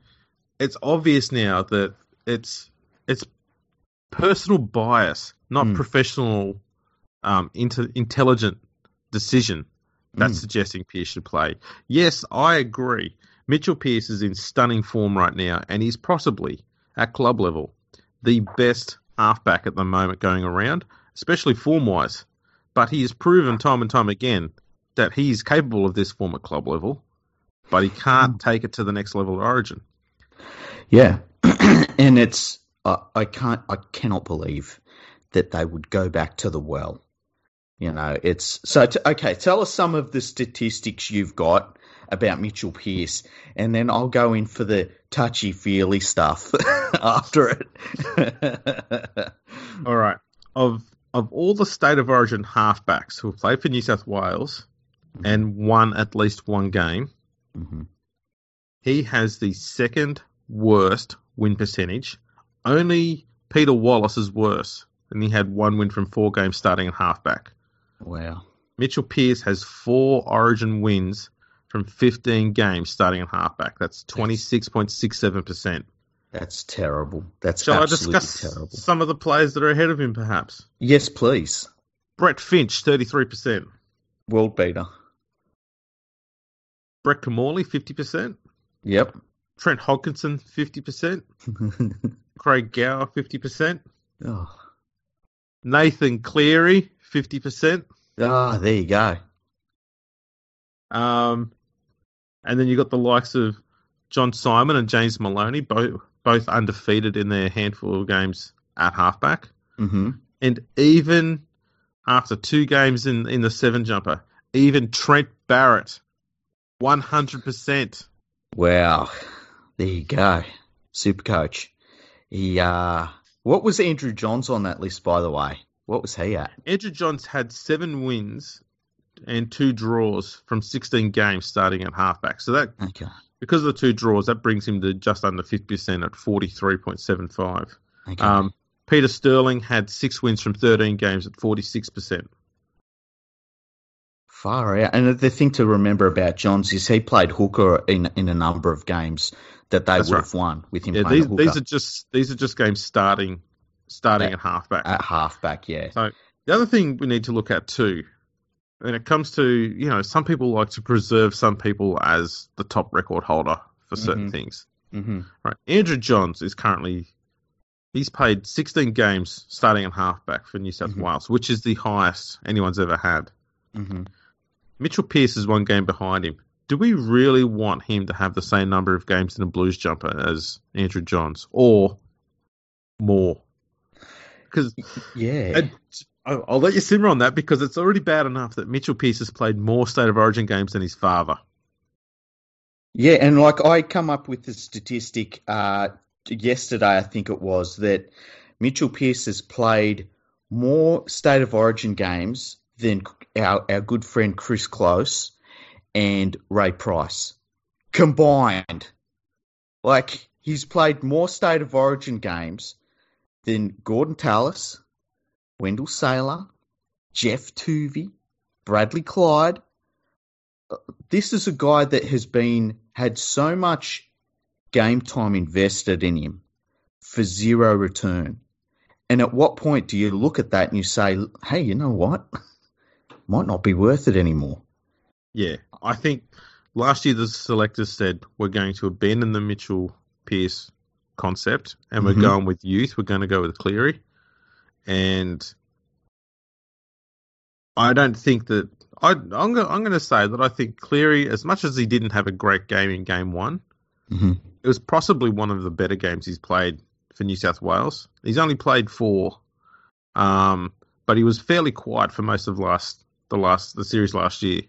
it's 0.59 0.77
obvious 0.81 1.31
now 1.31 1.61
that 1.63 1.93
it's 2.29 2.69
it's 3.07 3.23
personal 4.11 4.57
bias 4.59 5.33
not 5.49 5.65
Mm. 5.67 5.75
professional 5.75 6.61
um 7.23 7.49
inter- 7.53 7.89
intelligent 7.95 8.57
decision 9.11 9.65
that's 10.13 10.33
Mm. 10.37 10.41
suggesting 10.41 10.83
Pearce 10.83 11.07
should 11.07 11.25
play 11.25 11.55
yes 11.87 12.23
I 12.31 12.55
agree 12.55 13.15
Mitchell 13.47 13.75
Pearce 13.75 14.09
is 14.09 14.21
in 14.21 14.35
stunning 14.35 14.83
form 14.83 15.17
right 15.17 15.35
now 15.35 15.61
and 15.69 15.81
he's 15.83 15.97
possibly 15.97 16.63
at 16.95 17.13
club 17.13 17.39
level 17.39 17.73
the 18.23 18.41
best 18.57 18.97
halfback 19.17 19.67
at 19.67 19.75
the 19.75 19.83
moment 19.83 20.19
going 20.19 20.43
around 20.43 20.85
especially 21.15 21.53
form 21.53 21.85
wise. 21.85 22.25
But 22.73 22.89
he 22.89 23.01
has 23.01 23.11
proven 23.11 23.57
time 23.57 23.81
and 23.81 23.91
time 23.91 24.07
again 24.07 24.51
that 24.95 25.13
he's 25.13 25.43
capable 25.43 25.85
of 25.85 25.93
this 25.93 26.11
form 26.13 26.33
at 26.35 26.43
club 26.43 26.65
level, 26.67 27.03
but 27.69 27.83
he 27.83 27.89
can't 27.89 28.39
take 28.39 28.63
it 28.63 28.73
to 28.73 28.85
the 28.85 28.93
next 28.93 29.15
level 29.15 29.33
of 29.33 29.41
origin. 29.41 29.81
Yeah, 30.89 31.17
and 31.97 32.17
it's 32.19 32.59
I 32.85 32.97
I 33.15 33.25
can't 33.25 33.61
I 33.69 33.77
cannot 33.91 34.25
believe 34.25 34.79
that 35.31 35.51
they 35.51 35.65
would 35.65 35.89
go 35.89 36.09
back 36.09 36.37
to 36.37 36.49
the 36.49 36.59
well. 36.59 37.03
You 37.77 37.93
know, 37.93 38.17
it's 38.21 38.59
so 38.65 38.85
t- 38.85 38.99
okay. 39.05 39.35
Tell 39.35 39.61
us 39.61 39.73
some 39.73 39.95
of 39.95 40.11
the 40.11 40.21
statistics 40.21 41.09
you've 41.11 41.35
got 41.35 41.77
about 42.09 42.41
Mitchell 42.41 42.71
Pearce, 42.71 43.23
and 43.55 43.73
then 43.73 43.89
I'll 43.89 44.09
go 44.09 44.33
in 44.33 44.47
for 44.47 44.63
the 44.65 44.89
touchy 45.11 45.51
feely 45.53 45.99
stuff 45.99 46.51
after 47.01 47.49
it. 47.49 49.33
All 49.85 49.95
right. 49.95 50.17
Of 50.55 50.83
of 51.13 51.31
all 51.31 51.53
the 51.53 51.65
state 51.65 51.97
of 51.99 52.09
origin 52.09 52.43
halfbacks 52.43 53.19
who 53.19 53.31
have 53.31 53.39
played 53.39 53.61
for 53.61 53.69
New 53.69 53.81
South 53.81 54.05
Wales 54.05 54.65
and 55.23 55.55
won 55.55 55.95
at 55.95 56.15
least 56.15 56.47
one 56.47 56.69
game, 56.69 57.09
Mhm. 57.57 57.87
he 58.81 59.03
has 59.03 59.39
the 59.39 59.53
second 59.53 60.21
worst 60.47 61.15
win 61.39 61.55
percentage. 61.55 62.17
Only 62.65 63.25
Peter 63.49 63.73
Wallace 63.73 64.17
is 64.17 64.31
worse, 64.31 64.85
and 65.09 65.23
he 65.23 65.29
had 65.29 65.51
one 65.51 65.77
win 65.77 65.89
from 65.89 66.05
four 66.05 66.31
games 66.31 66.57
starting 66.57 66.87
at 66.87 66.93
halfback. 66.93 67.51
Wow, 68.01 68.43
Mitchell 68.77 69.03
Pearce 69.03 69.41
has 69.41 69.63
four 69.63 70.23
Origin 70.27 70.81
wins 70.81 71.29
from 71.69 71.83
15 71.85 72.53
games 72.53 72.89
starting 72.89 73.21
at 73.21 73.29
halfback. 73.29 73.77
That's 73.79 74.03
26.67%. 74.05 75.83
that's 76.31 76.63
terrible. 76.63 77.23
That's 77.41 77.63
Shall 77.63 77.83
I 77.83 77.85
discuss 77.85 78.41
terrible. 78.41 78.69
some 78.69 79.01
of 79.01 79.07
the 79.07 79.15
players 79.15 79.53
that 79.53 79.63
are 79.63 79.69
ahead 79.69 79.89
of 79.89 79.99
him, 79.99 80.13
perhaps? 80.13 80.65
Yes, 80.79 81.09
please. 81.09 81.67
Brett 82.17 82.39
Finch, 82.39 82.83
33%. 82.83 83.65
World 84.27 84.55
beater. 84.55 84.85
Brett 87.03 87.21
Kimmorley, 87.21 87.63
50%. 87.63 88.35
Yep. 88.83 89.17
Trent 89.59 89.79
Hodkinson, 89.79 90.39
50%. 90.41 91.23
Craig 92.39 92.71
Gower, 92.71 93.05
50%. 93.05 93.79
oh. 94.25 94.55
Nathan 95.63 96.19
Cleary, 96.19 96.89
50%. 97.13 97.83
Ah, 98.21 98.57
there 98.57 98.73
you 98.73 98.85
go. 98.85 99.17
Um, 100.91 101.51
and 102.43 102.59
then 102.59 102.67
you 102.67 102.77
got 102.77 102.89
the 102.89 102.97
likes 102.97 103.35
of 103.35 103.57
John 104.09 104.33
Simon 104.33 104.75
and 104.77 104.87
James 104.89 105.19
Maloney, 105.19 105.61
both 105.61 106.01
both 106.23 106.47
undefeated 106.49 107.15
in 107.17 107.29
their 107.29 107.49
handful 107.49 108.01
of 108.01 108.07
games 108.07 108.53
at 108.77 108.93
halfback. 108.93 109.49
hmm 109.77 110.11
And 110.41 110.59
even 110.77 111.43
after 112.07 112.35
two 112.35 112.65
games 112.65 113.05
in, 113.05 113.27
in 113.27 113.41
the 113.41 113.49
seven 113.49 113.85
jumper, 113.85 114.23
even 114.53 114.91
Trent 114.91 115.29
Barrett, 115.47 115.99
100%. 116.81 118.07
Wow. 118.55 119.09
There 119.79 119.87
you 119.87 120.03
go. 120.03 120.43
Super 120.91 121.23
coach. 121.23 121.73
He 122.29 122.59
uh 122.59 123.07
what 123.43 123.63
was 123.63 123.79
Andrew 123.79 124.11
Johns 124.11 124.49
on 124.49 124.63
that 124.63 124.81
list 124.81 125.05
by 125.05 125.21
the 125.21 125.31
way? 125.31 125.57
What 125.85 126.01
was 126.01 126.13
he 126.13 126.35
at? 126.35 126.51
Andrew 126.67 126.91
Johns 126.91 127.25
had 127.25 127.53
seven 127.53 128.03
wins 128.03 128.61
and 129.25 129.49
two 129.49 129.71
draws 129.71 130.41
from 130.47 130.61
16 130.61 131.11
games 131.11 131.45
starting 131.45 131.83
at 131.83 131.93
halfback. 131.93 132.41
So 132.41 132.51
that 132.51 132.73
Okay. 132.89 133.05
because 133.39 133.61
of 133.61 133.67
the 133.73 133.79
two 133.79 133.93
draws, 133.93 134.25
that 134.25 134.43
brings 134.43 134.67
him 134.67 134.81
to 134.81 134.93
just 134.93 135.23
under 135.23 135.43
50% 135.43 136.03
at 136.03 136.11
43.75. 136.11 137.75
Okay. 138.09 138.21
Um, 138.23 138.53
Peter 138.85 139.07
Sterling 139.07 139.61
had 139.61 139.89
six 139.89 140.21
wins 140.21 140.41
from 140.41 140.53
13 140.55 140.97
games 140.97 141.25
at 141.25 141.33
46%. 141.33 142.27
Far 144.41 144.77
out. 144.79 144.95
And 144.95 145.19
the 145.19 145.29
thing 145.29 145.51
to 145.51 145.65
remember 145.65 146.07
about 146.07 146.37
Johns 146.37 146.71
is 146.71 146.87
he 146.87 147.01
played 147.01 147.29
hooker 147.31 147.83
in 147.87 148.09
in 148.15 148.29
a 148.29 148.33
number 148.33 148.71
of 148.71 148.85
games 148.85 149.33
that 149.69 149.85
they 149.85 149.97
That's 149.97 150.09
would 150.09 150.15
right. 150.15 150.23
have 150.23 150.33
won 150.33 150.65
with 150.71 150.85
him 150.85 150.95
Yeah, 150.95 151.03
playing 151.03 151.21
these, 151.23 151.29
hooker 151.29 151.43
these 151.43 151.57
are 151.57 151.61
just 151.61 152.07
these 152.13 152.31
are 152.31 152.35
just 152.35 152.57
games 152.57 152.81
starting 152.81 153.41
starting 153.87 154.29
Yeah. 154.29 154.35
at 154.35 154.39
halfback. 154.39 154.87
at 154.87 155.01
halfback. 155.03 155.67
Yeah. 155.67 155.89
So 155.91 156.11
the 156.45 156.53
other 156.55 156.65
thing 156.65 156.95
we 156.97 157.07
need 157.07 157.25
to 157.25 157.33
look 157.33 157.51
at 157.51 157.67
too, 157.67 158.03
when 158.79 158.95
it 158.95 159.03
comes 159.03 159.31
to 159.31 159.43
you 159.45 159.89
know, 159.89 160.01
some 160.03 160.23
people 160.23 160.51
like 160.53 160.69
to 160.71 160.81
preserve 160.81 161.35
some 161.35 161.57
people 161.57 161.99
as 162.01 162.47
the 162.55 162.63
top 162.63 162.93
record 162.93 163.25
holder 163.25 163.57
for 163.87 163.97
certain 163.97 164.29
Mhm. 164.29 164.31
things. 164.31 164.65
hmm 164.93 165.21
Right, 165.43 165.55
Andrew 165.67 165.97
Johns 165.97 166.41
is 166.41 166.55
currently 166.55 167.07
he's 167.91 168.07
played 168.09 168.47
16 168.47 168.93
games 168.93 169.45
starting 169.49 169.83
at 169.83 169.91
halfback 169.93 170.47
for 170.47 170.59
New 170.59 170.71
South 170.71 170.91
Mhm. 170.95 171.01
Wales, 171.01 171.29
which 171.29 171.49
is 171.49 171.61
the 171.61 171.73
highest 171.73 172.39
anyone's 172.45 172.79
ever 172.79 172.95
had. 172.95 173.31
hmm 173.75 174.03
Mitchell 174.79 175.03
Pearce 175.03 175.37
is 175.37 175.45
one 175.45 175.65
game 175.65 175.85
behind 175.85 176.25
him. 176.25 176.37
Do 176.67 176.77
we 176.77 176.93
really 176.93 177.43
want 177.43 177.83
him 177.83 178.05
to 178.07 178.13
have 178.13 178.33
the 178.33 178.41
same 178.41 178.69
number 178.69 178.95
of 178.95 179.05
games 179.05 179.37
in 179.37 179.43
a 179.43 179.47
Blues 179.47 179.77
jumper 179.77 180.15
as 180.27 180.59
Andrew 180.73 181.01
Johns, 181.01 181.47
or 181.51 181.97
more? 182.99 183.41
Because 184.45 184.73
Yeah. 185.15 185.61
I'll 186.25 186.45
I'll 186.47 186.59
let 186.59 186.73
you 186.73 186.79
simmer 186.79 187.07
on 187.07 187.19
that 187.19 187.35
because 187.35 187.61
it's 187.61 187.77
already 187.77 187.99
bad 187.99 188.25
enough 188.25 188.55
that 188.55 188.67
Mitchell 188.67 188.95
Pearce 188.95 189.19
has 189.19 189.31
played 189.31 189.57
more 189.57 189.87
State 189.87 190.09
of 190.09 190.17
Origin 190.17 190.45
games 190.45 190.73
than 190.73 190.81
his 190.81 190.95
father. 190.95 191.37
Yeah, 192.93 193.13
and 193.13 193.39
like 193.39 193.63
I 193.63 193.81
come 193.81 194.09
up 194.09 194.27
with 194.27 194.43
the 194.43 194.53
statistic 194.53 195.41
uh, 195.47 195.89
yesterday, 196.27 196.97
I 196.97 197.01
think 197.01 197.29
it 197.29 197.41
was 197.41 197.77
that 197.77 198.09
Mitchell 198.59 198.89
Pearce 198.89 199.25
has 199.25 199.41
played 199.41 200.07
more 200.49 201.07
state 201.07 201.41
of 201.41 201.53
origin 201.53 201.93
games 201.93 202.57
than 202.79 203.03
our 203.35 203.65
our 203.69 203.81
good 203.81 204.05
friend 204.05 204.35
Chris 204.35 204.67
Close 204.67 205.31
and 205.93 206.35
Ray 206.49 206.71
Price 206.71 207.33
combined. 207.91 208.89
Like 209.83 210.27
he's 210.39 210.65
played 210.65 211.03
more 211.03 211.29
state 211.29 211.61
of 211.61 211.75
origin 211.75 212.19
games 212.19 212.75
than 213.45 213.75
Gordon 213.83 214.15
Tallis, 214.15 214.81
Wendell 215.59 215.87
Sailor, 215.87 216.47
Geoff 217.13 217.53
Toovey, 217.55 218.11
Bradley 218.65 219.01
Clyde, 219.01 219.61
this 221.09 221.33
is 221.33 221.47
a 221.47 221.51
guy 221.51 221.85
that 221.85 222.03
has 222.05 222.25
been 222.25 222.79
had 222.93 223.17
so 223.17 223.55
much 223.55 224.09
game 224.71 225.01
time 225.01 225.35
invested 225.35 226.03
in 226.03 226.15
him 226.15 226.41
for 227.01 227.23
zero 227.23 227.73
return. 227.73 228.39
And 229.09 229.21
at 229.21 229.33
what 229.33 229.57
point 229.57 229.87
do 229.87 229.97
you 229.97 230.11
look 230.11 230.37
at 230.37 230.51
that 230.51 230.69
and 230.69 230.77
you 230.77 230.83
say, 230.83 231.17
"Hey, 231.43 231.61
you 231.61 231.73
know 231.73 231.89
what? 231.89 232.27
Might 233.29 233.45
not 233.47 233.63
be 233.63 233.73
worth 233.73 234.07
it 234.07 234.17
anymore." 234.17 234.61
Yeah, 235.33 235.57
I 235.81 235.95
think 235.95 236.23
last 236.73 237.05
year 237.05 237.13
the 237.13 237.27
selectors 237.27 237.91
said 237.91 238.23
we're 238.37 238.47
going 238.49 238.73
to 238.75 238.87
abandon 238.87 239.31
the 239.31 239.39
Mitchell 239.39 239.95
Pearce 240.25 240.71
concept 241.15 241.75
and 241.91 242.03
we're 242.03 242.15
Mhm. 242.15 242.21
going 242.21 242.45
with 242.45 242.63
youth. 242.63 242.97
We're 242.97 243.03
going 243.03 243.21
to 243.21 243.27
go 243.27 243.41
with 243.41 243.57
Cleary, 243.57 244.01
and 244.87 245.41
I 247.77 247.93
don't 247.93 248.17
think 248.17 248.47
that 248.47 248.69
I, 249.01 249.11
I'm 249.11 249.53
going. 249.53 249.67
I'm 249.67 249.85
to 249.85 249.99
say 249.99 250.27
that 250.27 250.41
I 250.41 250.49
think 250.49 250.77
Cleary, 250.79 251.29
as 251.29 251.45
much 251.45 251.63
as 251.63 251.77
he 251.77 251.85
didn't 251.85 252.11
have 252.11 252.27
a 252.27 252.31
great 252.31 252.67
game 252.67 252.89
in 252.89 253.03
game 253.03 253.31
one, 253.31 253.61
hmm 254.09 254.33
it 254.61 254.67
was 254.67 254.79
possibly 254.79 255.29
one 255.29 255.51
of 255.51 255.63
the 255.63 255.71
better 255.71 255.95
games 255.95 256.25
he's 256.25 256.37
played 256.37 256.81
for 257.15 257.23
New 257.23 257.37
South 257.37 257.61
Wales. 257.61 258.09
He's 258.23 258.37
only 258.37 258.55
played 258.55 258.89
four, 258.89 259.39
um, 260.15 260.73
but 261.05 261.15
he 261.15 261.23
was 261.23 261.39
fairly 261.39 261.71
quiet 261.71 262.11
for 262.11 262.23
most 262.23 262.49
of 262.49 262.59
last 262.59 263.05
the 263.29 263.37
last 263.37 263.75
the 263.75 263.85
series 263.85 264.13
last 264.13 264.41
year. 264.43 264.61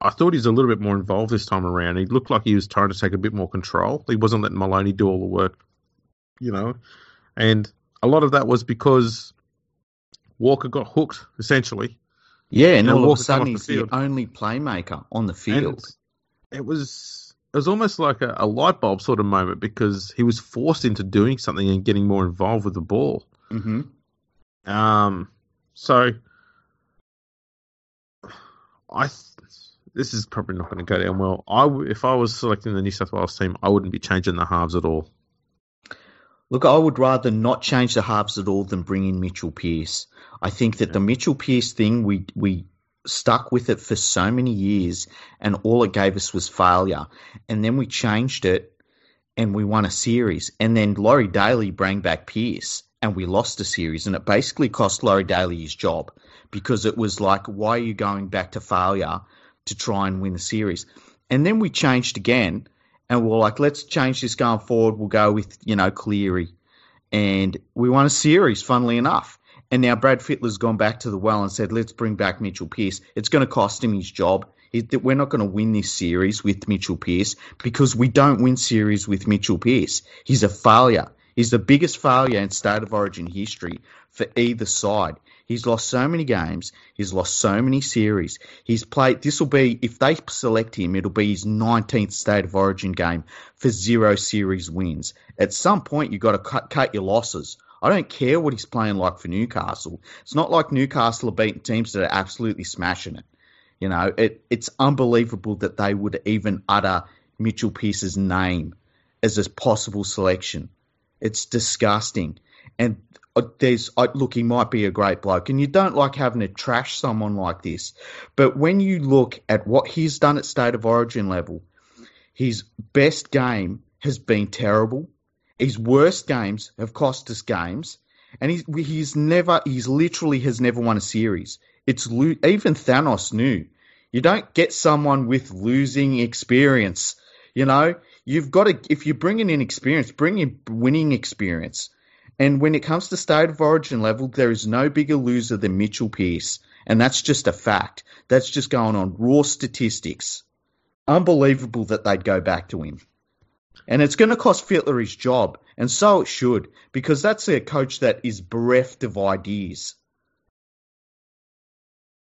I 0.00 0.10
thought 0.10 0.32
he 0.32 0.38
was 0.38 0.46
a 0.46 0.52
little 0.52 0.70
bit 0.70 0.80
more 0.80 0.96
involved 0.96 1.30
this 1.30 1.46
time 1.46 1.64
around. 1.64 1.96
He 1.96 2.06
looked 2.06 2.30
like 2.30 2.42
he 2.44 2.54
was 2.54 2.66
trying 2.66 2.88
to 2.88 2.98
take 2.98 3.12
a 3.12 3.18
bit 3.18 3.32
more 3.32 3.48
control. 3.48 4.04
He 4.08 4.16
wasn't 4.16 4.42
letting 4.42 4.58
Maloney 4.58 4.92
do 4.92 5.08
all 5.08 5.20
the 5.20 5.26
work, 5.26 5.64
you 6.40 6.50
know, 6.50 6.74
and 7.36 7.70
a 8.02 8.08
lot 8.08 8.24
of 8.24 8.32
that 8.32 8.46
was 8.46 8.64
because 8.64 9.32
Walker 10.38 10.68
got 10.68 10.88
hooked 10.88 11.24
essentially. 11.38 11.98
Yeah, 12.50 12.74
and 12.74 12.88
Yeah, 12.88 12.94
all 12.94 13.12
of 13.12 13.20
a 13.20 13.22
sudden 13.22 13.54
off 13.54 13.66
the 13.66 13.76
the 13.76 13.94
only 13.94 14.26
playmaker 14.26 15.04
on 15.12 15.26
the 15.26 15.32
And 15.32 15.62
field. 15.62 15.84
it 16.50 16.64
was 16.64 17.34
it 17.52 17.56
was 17.56 17.68
almost 17.68 17.98
like 17.98 18.22
a, 18.22 18.34
a 18.38 18.46
light 18.46 18.80
bulb 18.80 19.00
sort 19.02 19.20
of 19.20 19.26
moment 19.26 19.60
because 19.60 20.10
he 20.16 20.22
was 20.22 20.38
forced 20.40 20.84
into 20.84 21.02
doing 21.04 21.38
something 21.38 21.68
and 21.68 21.84
getting 21.84 22.06
more 22.06 22.24
involved 22.24 22.64
with 22.64 22.74
the 22.74 22.80
ball. 22.80 23.24
hmm 23.50 23.82
Um, 24.64 25.28
so 25.74 26.12
I 28.92 29.08
th- 29.08 29.18
this 29.94 30.14
is 30.14 30.26
probably 30.26 30.56
not 30.56 30.70
going 30.70 30.84
to 30.84 30.84
go 30.84 31.02
down 31.02 31.18
well. 31.18 31.44
I 31.46 31.62
w- 31.62 31.90
if 31.90 32.04
I 32.04 32.14
was 32.14 32.36
selecting 32.36 32.74
the 32.74 32.82
New 32.82 32.90
South 32.90 33.12
Wales 33.12 33.38
team, 33.38 33.56
I 33.62 33.68
wouldn't 33.68 33.92
be 33.92 33.98
changing 33.98 34.36
the 34.36 34.44
halves 34.44 34.74
at 34.74 34.84
all. 34.84 35.08
Look, 36.50 36.64
I 36.64 36.76
would 36.76 36.98
rather 36.98 37.30
not 37.30 37.62
change 37.62 37.94
the 37.94 38.02
halves 38.02 38.38
at 38.38 38.48
all 38.48 38.64
than 38.64 38.82
bring 38.82 39.08
in 39.08 39.20
Mitchell 39.20 39.50
Pearce. 39.50 40.06
I 40.40 40.50
think 40.50 40.78
that 40.78 40.92
the 40.92 41.00
Mitchell 41.00 41.34
Pearce 41.34 41.72
thing, 41.72 42.04
we 42.04 42.26
we 42.34 42.66
stuck 43.06 43.50
with 43.50 43.70
it 43.70 43.80
for 43.80 43.96
so 43.96 44.30
many 44.30 44.52
years, 44.52 45.08
and 45.40 45.56
all 45.62 45.82
it 45.84 45.92
gave 45.92 46.16
us 46.16 46.34
was 46.34 46.48
failure. 46.48 47.06
And 47.48 47.64
then 47.64 47.76
we 47.76 47.86
changed 47.86 48.44
it, 48.44 48.72
and 49.36 49.54
we 49.54 49.64
won 49.64 49.86
a 49.86 49.90
series. 49.90 50.52
And 50.60 50.76
then 50.76 50.94
Laurie 50.94 51.26
Daley 51.28 51.70
brought 51.70 52.02
back 52.02 52.26
Pearce, 52.26 52.82
and 53.00 53.16
we 53.16 53.24
lost 53.24 53.60
a 53.60 53.64
series. 53.64 54.06
And 54.06 54.14
it 54.14 54.26
basically 54.26 54.68
cost 54.68 55.02
Laurie 55.02 55.24
Daley 55.24 55.60
his 55.60 55.74
job 55.74 56.12
because 56.52 56.86
it 56.86 56.96
was 56.96 57.20
like, 57.20 57.46
why 57.46 57.70
are 57.70 57.78
you 57.78 57.94
going 57.94 58.28
back 58.28 58.52
to 58.52 58.60
failure 58.60 59.22
to 59.64 59.74
try 59.74 60.06
and 60.06 60.20
win 60.20 60.34
the 60.34 60.38
series? 60.38 60.86
And 61.28 61.44
then 61.44 61.58
we 61.58 61.70
changed 61.70 62.16
again, 62.16 62.68
and 63.10 63.26
we're 63.26 63.38
like, 63.38 63.58
let's 63.58 63.82
change 63.82 64.20
this 64.20 64.36
going 64.36 64.60
forward. 64.60 64.96
We'll 64.96 65.08
go 65.08 65.32
with 65.32 65.58
you 65.64 65.74
know 65.74 65.90
Cleary, 65.90 66.50
and 67.10 67.56
we 67.74 67.88
won 67.88 68.06
a 68.06 68.10
series. 68.10 68.62
Funnily 68.62 68.98
enough, 68.98 69.38
and 69.72 69.80
now 69.80 69.96
Brad 69.96 70.20
Fittler's 70.20 70.58
gone 70.58 70.76
back 70.76 71.00
to 71.00 71.10
the 71.10 71.16
well 71.16 71.42
and 71.42 71.50
said, 71.50 71.72
let's 71.72 71.92
bring 71.92 72.14
back 72.14 72.42
Mitchell 72.42 72.68
Pearce. 72.68 73.00
It's 73.16 73.30
going 73.30 73.40
to 73.40 73.50
cost 73.50 73.82
him 73.82 73.94
his 73.94 74.10
job. 74.10 74.46
It, 74.70 75.02
we're 75.02 75.16
not 75.16 75.30
going 75.30 75.40
to 75.40 75.50
win 75.50 75.72
this 75.72 75.90
series 75.90 76.44
with 76.44 76.68
Mitchell 76.68 76.98
Pearce 76.98 77.36
because 77.62 77.96
we 77.96 78.08
don't 78.08 78.42
win 78.42 78.58
series 78.58 79.08
with 79.08 79.26
Mitchell 79.26 79.56
Pearce. 79.56 80.02
He's 80.24 80.42
a 80.42 80.50
failure. 80.50 81.10
He's 81.34 81.50
the 81.50 81.58
biggest 81.58 81.96
failure 81.96 82.38
in 82.38 82.50
state 82.50 82.82
of 82.82 82.92
origin 82.92 83.26
history 83.26 83.80
for 84.10 84.26
either 84.36 84.66
side. 84.66 85.16
He's 85.52 85.66
lost 85.66 85.88
so 85.88 86.08
many 86.08 86.24
games. 86.24 86.72
He's 86.94 87.12
lost 87.12 87.36
so 87.36 87.60
many 87.60 87.82
series. 87.82 88.38
He's 88.64 88.84
played. 88.84 89.20
This 89.20 89.38
will 89.38 89.48
be 89.48 89.78
if 89.82 89.98
they 89.98 90.16
select 90.30 90.74
him, 90.74 90.96
it'll 90.96 91.10
be 91.10 91.28
his 91.28 91.44
19th 91.44 92.12
state 92.12 92.46
of 92.46 92.54
origin 92.54 92.92
game 92.92 93.24
for 93.56 93.68
zero 93.68 94.16
series 94.16 94.70
wins. 94.70 95.12
At 95.38 95.52
some 95.52 95.82
point, 95.82 96.10
you've 96.10 96.22
got 96.22 96.32
to 96.32 96.38
cut, 96.38 96.70
cut 96.70 96.94
your 96.94 97.02
losses. 97.02 97.58
I 97.82 97.90
don't 97.90 98.08
care 98.08 98.40
what 98.40 98.54
he's 98.54 98.64
playing 98.64 98.96
like 98.96 99.18
for 99.18 99.28
Newcastle. 99.28 100.00
It's 100.22 100.34
not 100.34 100.50
like 100.50 100.72
Newcastle 100.72 101.28
are 101.28 101.32
beating 101.32 101.60
teams 101.60 101.92
that 101.92 102.04
are 102.04 102.18
absolutely 102.18 102.64
smashing 102.64 103.16
it. 103.16 103.24
You 103.78 103.90
know, 103.90 104.10
it, 104.16 104.44
it's 104.48 104.70
unbelievable 104.78 105.56
that 105.56 105.76
they 105.76 105.92
would 105.92 106.22
even 106.24 106.62
utter 106.66 107.04
Mitchell 107.38 107.72
Pearce's 107.72 108.16
name 108.16 108.74
as 109.22 109.36
a 109.36 109.50
possible 109.50 110.04
selection. 110.04 110.70
It's 111.20 111.44
disgusting. 111.44 112.38
And 112.78 113.02
there's 113.58 113.90
uh, 113.96 114.08
look, 114.14 114.34
he 114.34 114.42
might 114.42 114.70
be 114.70 114.84
a 114.84 114.90
great 114.90 115.22
bloke, 115.22 115.48
and 115.48 115.60
you 115.60 115.66
don't 115.66 115.94
like 115.94 116.14
having 116.14 116.40
to 116.40 116.48
trash 116.48 116.98
someone 116.98 117.36
like 117.36 117.62
this. 117.62 117.94
But 118.36 118.56
when 118.56 118.80
you 118.80 119.00
look 119.00 119.40
at 119.48 119.66
what 119.66 119.88
he's 119.88 120.18
done 120.18 120.38
at 120.38 120.44
state 120.44 120.74
of 120.74 120.84
origin 120.84 121.28
level, 121.28 121.62
his 122.34 122.64
best 122.92 123.30
game 123.30 123.82
has 124.00 124.18
been 124.18 124.48
terrible. 124.48 125.08
His 125.58 125.78
worst 125.78 126.26
games 126.26 126.72
have 126.78 126.92
cost 126.92 127.30
us 127.30 127.42
games, 127.42 127.98
and 128.40 128.50
he's 128.50 128.64
he's 128.66 129.16
never 129.16 129.60
he's 129.64 129.88
literally 129.88 130.40
has 130.40 130.60
never 130.60 130.80
won 130.80 130.96
a 130.96 131.00
series. 131.00 131.58
It's 131.86 132.06
even 132.10 132.74
Thanos 132.74 133.32
knew 133.32 133.66
you 134.12 134.20
don't 134.20 134.52
get 134.54 134.72
someone 134.72 135.26
with 135.26 135.50
losing 135.50 136.18
experience. 136.18 137.16
You 137.54 137.64
know, 137.64 137.94
you've 138.24 138.50
got 138.50 138.64
to 138.64 138.78
if 138.90 139.06
you're 139.06 139.14
bringing 139.14 139.50
in 139.50 139.60
experience, 139.62 140.12
bring 140.12 140.38
in 140.38 140.60
winning 140.68 141.12
experience. 141.12 141.90
And 142.42 142.60
when 142.60 142.74
it 142.74 142.82
comes 142.82 143.06
to 143.06 143.16
state 143.16 143.50
of 143.50 143.60
origin 143.60 144.02
level, 144.02 144.26
there 144.26 144.50
is 144.50 144.66
no 144.66 144.90
bigger 144.90 145.14
loser 145.14 145.56
than 145.56 145.78
Mitchell 145.78 146.08
Pearce, 146.08 146.58
and 146.84 147.00
that's 147.00 147.22
just 147.22 147.46
a 147.46 147.52
fact. 147.52 148.02
That's 148.26 148.50
just 148.50 148.68
going 148.68 148.96
on 148.96 149.14
raw 149.16 149.42
statistics. 149.42 150.42
Unbelievable 151.06 151.84
that 151.84 152.02
they'd 152.02 152.24
go 152.24 152.40
back 152.40 152.70
to 152.70 152.82
him. 152.82 152.98
And 153.86 154.02
it's 154.02 154.16
going 154.16 154.30
to 154.30 154.34
cost 154.36 154.68
Fittler 154.68 154.98
his 154.98 155.14
job, 155.14 155.58
and 155.76 155.88
so 155.88 156.22
it 156.22 156.26
should, 156.26 156.66
because 156.90 157.22
that's 157.22 157.48
a 157.48 157.60
coach 157.60 158.00
that 158.00 158.22
is 158.24 158.40
bereft 158.40 159.04
of 159.04 159.16
ideas. 159.18 159.94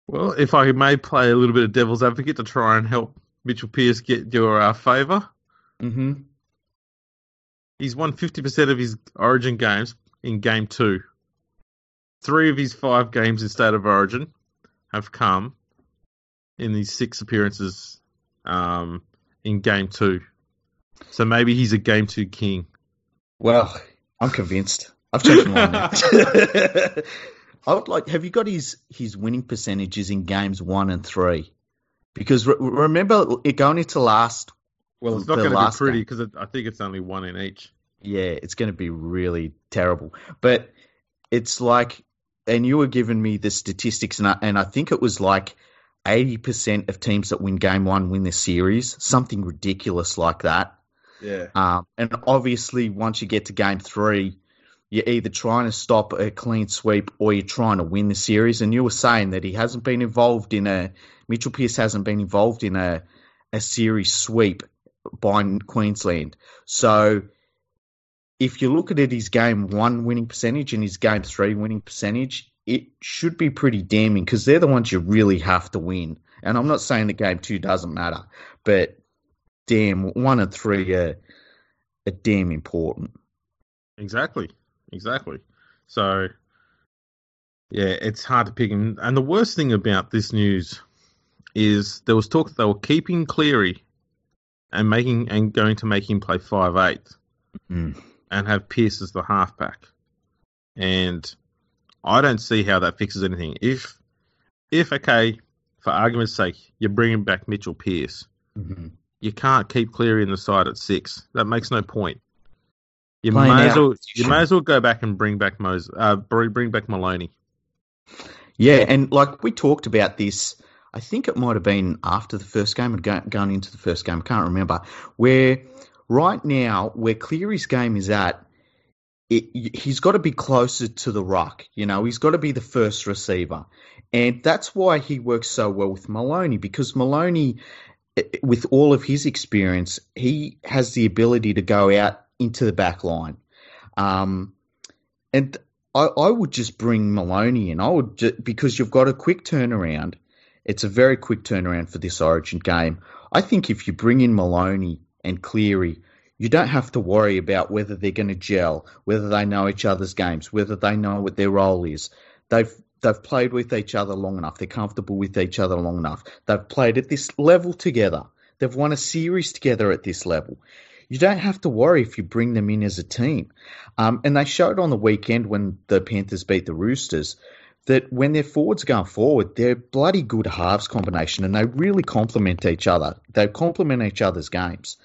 Well, 0.08 0.34
if 0.34 0.54
I 0.54 0.74
may 0.74 0.98
play 0.98 1.32
a 1.32 1.36
little 1.38 1.56
bit 1.56 1.64
of 1.64 1.72
devil's 1.72 2.04
advocate 2.04 2.36
to 2.36 2.44
try 2.44 2.78
and 2.78 2.86
help 2.86 3.18
Mitchell 3.46 3.70
Pearce 3.70 4.02
get 4.02 4.34
your 4.34 4.60
uh, 4.60 4.74
favour, 4.74 5.30
Mm-hmm. 5.82 6.14
he's 7.80 7.96
won 7.96 8.12
50% 8.12 8.70
of 8.70 8.78
his 8.78 8.98
Origin 9.16 9.56
games 9.56 9.96
in 10.24 10.40
Game 10.40 10.68
2. 10.68 11.02
Three 12.24 12.50
of 12.50 12.58
his 12.58 12.74
five 12.74 13.12
games 13.12 13.42
in 13.42 13.50
State 13.50 13.74
of 13.74 13.86
Origin 13.86 14.34
have 14.94 15.12
come 15.12 15.56
in 16.58 16.74
these 16.74 16.94
six 16.94 17.22
appearances 17.22 18.00
um, 18.46 19.02
in 19.44 19.62
Game 19.62 19.88
2. 19.88 20.22
So 21.10 21.26
maybe 21.26 21.56
he's 21.56 21.74
a 21.74 21.78
Game 21.78 22.08
2 22.08 22.28
king. 22.28 22.68
Well, 23.40 23.76
I'm 24.20 24.30
convinced. 24.30 24.92
I've 25.12 25.24
changed 25.24 25.48
my 25.48 25.68
mind. 25.68 25.94
I 27.68 27.74
would 27.74 27.88
like. 27.88 28.08
Have 28.08 28.24
you 28.24 28.32
got 28.32 28.48
his 28.48 28.78
his 28.90 29.16
winning 29.16 29.44
percentages 29.44 30.10
in 30.10 30.24
games 30.24 30.62
one 30.62 30.90
and 30.90 31.06
three? 31.06 31.54
Because 32.14 32.48
re- 32.48 32.56
remember, 32.60 33.26
it 33.44 33.56
going 33.56 33.78
into 33.78 34.00
last. 34.00 34.52
Well, 35.00 35.18
it's 35.18 35.28
not 35.28 35.38
going 35.38 35.52
to 35.52 35.58
be 35.58 35.78
pretty 35.78 36.00
because 36.00 36.22
I 36.38 36.46
think 36.46 36.68
it's 36.68 36.82
only 36.82 37.00
one 37.00 37.24
in 37.24 37.38
each. 37.38 37.72
Yeah, 38.02 38.22
it's 38.42 38.56
going 38.56 38.72
to 38.72 38.78
be 38.78 38.90
really 38.90 39.54
terrible. 39.70 40.14
But 40.40 40.72
it's 41.30 41.62
like, 41.62 42.04
and 42.48 42.66
you 42.66 42.78
were 42.78 42.88
giving 42.88 43.22
me 43.22 43.38
the 43.38 43.52
statistics, 43.52 44.20
and 44.20 44.28
I, 44.28 44.38
and 44.42 44.58
I 44.58 44.64
think 44.64 44.92
it 44.92 45.02
was 45.02 45.20
like 45.20 45.56
eighty 46.08 46.38
percent 46.38 46.90
of 46.90 47.00
teams 47.00 47.30
that 47.30 47.42
win 47.42 47.58
game 47.58 47.86
one 47.86 48.10
win 48.10 48.24
the 48.24 48.32
series, 48.32 49.02
something 49.04 49.44
ridiculous 49.44 50.18
like 50.18 50.44
that. 50.44 50.76
Yeah. 51.22 51.48
Um, 51.54 51.86
and 51.98 52.16
obviously, 52.26 52.90
once 52.90 53.22
you 53.22 53.28
get 53.28 53.46
to 53.46 53.54
game 53.54 53.80
three, 53.80 54.38
you're 54.90 55.08
either 55.08 55.30
trying 55.30 55.66
to 55.66 55.72
stop 55.72 56.14
a 56.14 56.32
clean 56.32 56.68
sweep 56.68 57.12
or 57.20 57.32
you're 57.32 57.44
trying 57.46 57.78
to 57.78 57.84
win 57.84 58.08
the 58.08 58.16
series. 58.16 58.62
And 58.62 58.74
you 58.74 58.84
were 58.84 58.90
saying 58.90 59.32
that 59.32 59.44
he 59.44 59.54
hasn't 59.54 59.84
been 59.84 60.02
involved 60.02 60.54
in 60.54 60.68
a 60.68 60.92
Mitchell 61.28 61.52
Pearce 61.52 61.78
hasn't 61.78 62.04
been 62.04 62.20
involved 62.20 62.64
in 62.64 62.76
a 62.76 63.04
a 63.54 63.62
series 63.62 64.14
sweep 64.14 64.64
by 65.20 65.44
Queensland. 65.66 66.36
So 66.66 67.24
if 68.42 68.60
you 68.60 68.74
look 68.74 68.90
at 68.90 68.98
it, 68.98 69.12
his 69.12 69.30
game 69.30 69.68
one 69.68 70.04
winning 70.04 70.26
percentage 70.26 70.74
and 70.74 70.82
his 70.82 70.98
game 70.98 71.22
three 71.22 71.54
winning 71.54 71.82
percentage, 71.82 72.52
it 72.66 72.88
should 73.00 73.38
be 73.38 73.52
pretty 73.52 73.84
damning 73.84 74.26
because 74.26 74.46
they're 74.46 74.58
the 74.58 74.66
ones 74.66 74.92
you 74.92 74.98
really 74.98 75.38
have 75.38 75.70
to 75.72 75.80
win. 75.80 76.18
And 76.42 76.58
I'm 76.58 76.68
not 76.68 76.82
saying 76.82 77.06
that 77.08 77.14
game 77.14 77.38
two 77.38 77.60
doesn't 77.60 77.94
matter, 77.94 78.24
but 78.64 78.98
damn, 79.68 80.10
one 80.14 80.40
and 80.40 80.52
three 80.52 80.92
are, 80.96 81.20
are 82.08 82.12
damn 82.24 82.52
important. 82.52 83.12
Exactly. 84.00 84.50
Exactly. 84.92 85.38
So, 85.86 86.28
yeah, 87.70 87.96
it's 88.02 88.24
hard 88.24 88.48
to 88.48 88.54
pick 88.54 88.72
him. 88.72 88.98
And 89.00 89.16
the 89.16 89.22
worst 89.22 89.56
thing 89.56 89.72
about 89.72 90.10
this 90.10 90.34
news 90.34 90.82
is 91.54 92.02
there 92.06 92.16
was 92.16 92.28
talk 92.28 92.48
that 92.48 92.58
they 92.58 92.66
were 92.66 92.74
keeping 92.74 93.28
Cleary 93.28 93.84
and 94.72 94.90
making 94.90 95.30
and 95.30 95.54
going 95.54 95.76
to 95.76 95.86
make 95.86 96.10
him 96.10 96.20
play 96.20 96.40
five 96.40 96.76
eight 96.76 97.08
Mm. 97.70 98.02
And 98.32 98.48
have 98.48 98.70
Pearce 98.70 99.02
as 99.02 99.12
the 99.12 99.22
halfback. 99.22 99.86
And 100.76 101.36
I 102.04 102.22
don't 102.22 102.40
see 102.40 102.64
how 102.64 102.80
that 102.80 102.98
fixes 102.98 103.24
anything. 103.24 103.58
If, 103.62 103.98
if 104.72 104.94
okay, 104.94 105.40
for 105.82 105.92
argument's 105.92 106.34
sake, 106.34 106.56
you're 106.80 106.90
bringing 106.90 107.24
back 107.24 107.48
Mitchell 107.48 107.74
Pearce, 107.76 108.26
hmm 108.56 108.88
you 109.22 109.32
can't 109.32 109.70
keep 109.70 109.92
Cleary 109.92 110.24
in 110.24 110.32
the 110.32 110.38
side 110.38 110.68
at 110.68 110.78
six. 110.78 111.28
That 111.34 111.46
makes 111.46 111.72
no 111.72 111.82
point. 111.84 112.20
You 113.24 113.32
Playing 113.32 113.56
may 113.56 113.68
as 113.68 113.76
well 113.76 113.94
you 114.16 114.28
may 114.28 114.40
as 114.40 114.52
well 114.52 114.62
go 114.62 114.80
back 114.80 115.04
and 115.04 115.16
bring 115.16 115.38
back 115.38 115.60
Moses, 115.60 115.92
uh, 115.96 116.16
bring, 116.16 116.72
back 116.72 116.90
Maloney. 116.90 117.32
Yeah, 118.58 118.84
and 118.88 119.12
like 119.12 119.44
we 119.44 119.52
talked 119.52 119.86
about 119.86 120.18
this, 120.18 120.56
I 120.92 121.00
think 121.00 121.28
it 121.28 121.38
might 121.38 121.56
have 121.56 121.64
been 121.64 122.00
after 122.04 122.38
the 122.38 122.44
first 122.44 122.76
game 122.76 122.96
or 122.96 122.98
go- 122.98 123.22
going 123.30 123.52
into 123.52 123.72
the 123.72 123.78
first 123.78 124.06
game. 124.06 124.20
I 124.26 124.28
can't 124.28 124.46
remember. 124.46 124.82
Where 125.18 125.60
right 126.12 126.44
now, 126.44 126.92
where 126.94 127.16
Cleary's 127.16 127.68
game 127.68 127.96
is 127.96 128.10
at, 128.10 128.46
it, 129.30 129.78
he's 129.78 130.02
got 130.02 130.12
to 130.12 130.20
be 130.20 130.32
closer 130.32 130.90
to 130.90 131.12
the 131.14 131.24
ruck. 131.24 131.66
You 131.74 131.86
know, 131.86 132.04
he's 132.04 132.18
got 132.18 132.32
to 132.32 132.38
be 132.38 132.52
the 132.52 132.60
first 132.60 133.08
receiver, 133.08 133.66
and 134.12 134.44
that's 134.44 134.76
why 134.76 135.00
he 135.00 135.20
works 135.20 135.50
so 135.50 135.70
well 135.70 135.90
with 135.90 136.10
Maloney 136.10 136.58
because 136.58 136.98
Maloney, 136.98 137.58
eh, 138.18 138.24
with 138.44 138.66
all 138.72 138.94
of 138.94 139.04
his 139.04 139.26
experience, 139.26 140.00
he 140.14 140.58
has 140.66 140.94
the 140.94 141.06
ability 141.06 141.54
to 141.54 141.62
go 141.62 141.98
out 141.98 142.20
into 142.40 142.66
the 142.66 142.74
back 142.74 143.06
line. 143.06 143.38
Um, 143.96 144.54
and 145.32 145.56
I, 145.96 146.08
I 146.08 146.30
would 146.30 146.52
just 146.52 146.78
bring 146.78 147.14
Maloney 147.14 147.72
in. 147.72 147.80
I 147.80 147.88
would 147.88 148.18
ju- 148.18 148.38
because 148.44 148.78
you've 148.78 148.92
got 148.92 149.08
a 149.08 149.14
quick 149.14 149.46
turnaround. 149.46 150.16
It's 150.66 150.84
a 150.84 150.90
very 150.90 151.16
quick 151.16 151.44
turnaround 151.44 151.90
for 151.90 152.00
this 152.00 152.20
Origin 152.20 152.60
game. 152.60 153.00
I 153.32 153.40
think 153.40 153.70
if 153.70 153.88
you 153.88 153.94
bring 153.94 154.20
in 154.20 154.36
Maloney 154.36 155.00
and 155.24 155.42
Cleary, 155.42 156.02
you 156.38 156.50
don't 156.50 156.68
have 156.68 156.92
to 156.94 157.00
worry 157.00 157.38
about 157.38 157.70
whether 157.70 157.96
they're 157.96 158.12
going 158.12 158.30
to 158.30 158.36
gel, 158.36 158.88
whether 159.04 159.30
they 159.30 159.46
know 159.46 159.68
each 159.70 159.86
other's 159.86 160.16
games, 160.16 160.52
whether 160.52 160.76
they 160.76 160.96
know 160.96 161.22
what 161.22 161.36
their 161.36 161.52
role 161.52 161.86
is. 161.86 162.10
They've 162.50 162.74
they've 163.02 163.22
played 163.22 163.54
with 163.54 163.74
each 163.74 163.96
other 163.96 164.16
long 164.16 164.38
enough. 164.38 164.58
They're 164.58 164.68
comfortable 164.68 165.18
with 165.18 165.38
each 165.38 165.60
other 165.60 165.76
long 165.76 165.98
enough. 165.98 166.24
They've 166.46 166.68
played 166.68 166.98
at 166.98 167.10
this 167.10 167.38
level 167.38 167.74
together. 167.74 168.24
They've 168.60 168.74
won 168.74 168.92
a 168.92 168.98
series 168.98 169.54
together 169.54 169.92
at 169.92 170.04
this 170.04 170.26
level. 170.26 170.58
You 171.10 171.18
don't 171.18 171.40
have 171.40 171.60
to 171.62 171.70
worry 171.70 172.02
if 172.02 172.18
you 172.18 172.24
bring 172.24 172.54
them 172.54 172.70
in 172.70 172.84
as 172.84 172.98
a 172.98 173.04
team. 173.04 173.52
Um, 173.98 174.22
and 174.24 174.38
they 174.38 174.46
showed 174.46 174.80
on 174.80 174.90
the 174.90 174.98
weekend 174.98 175.46
when 175.46 175.80
the 175.88 176.00
Panthers 176.00 176.44
beat 176.44 176.66
the 176.66 176.74
Roosters 176.74 177.36
that 177.86 178.12
when 178.14 178.34
their 178.34 178.44
forwards 178.44 178.84
going 178.84 179.06
forward, 179.06 179.56
they're 179.56 179.76
bloody 179.76 180.22
good 180.22 180.48
halves 180.48 180.88
combination 180.88 181.44
and 181.44 181.56
they 181.56 181.66
really 181.66 182.04
complement 182.04 182.66
each 182.66 182.88
other. 182.88 183.16
They 183.34 183.48
complement 183.48 184.04
each 184.04 184.22
other's 184.22 184.50
games. 184.50 184.98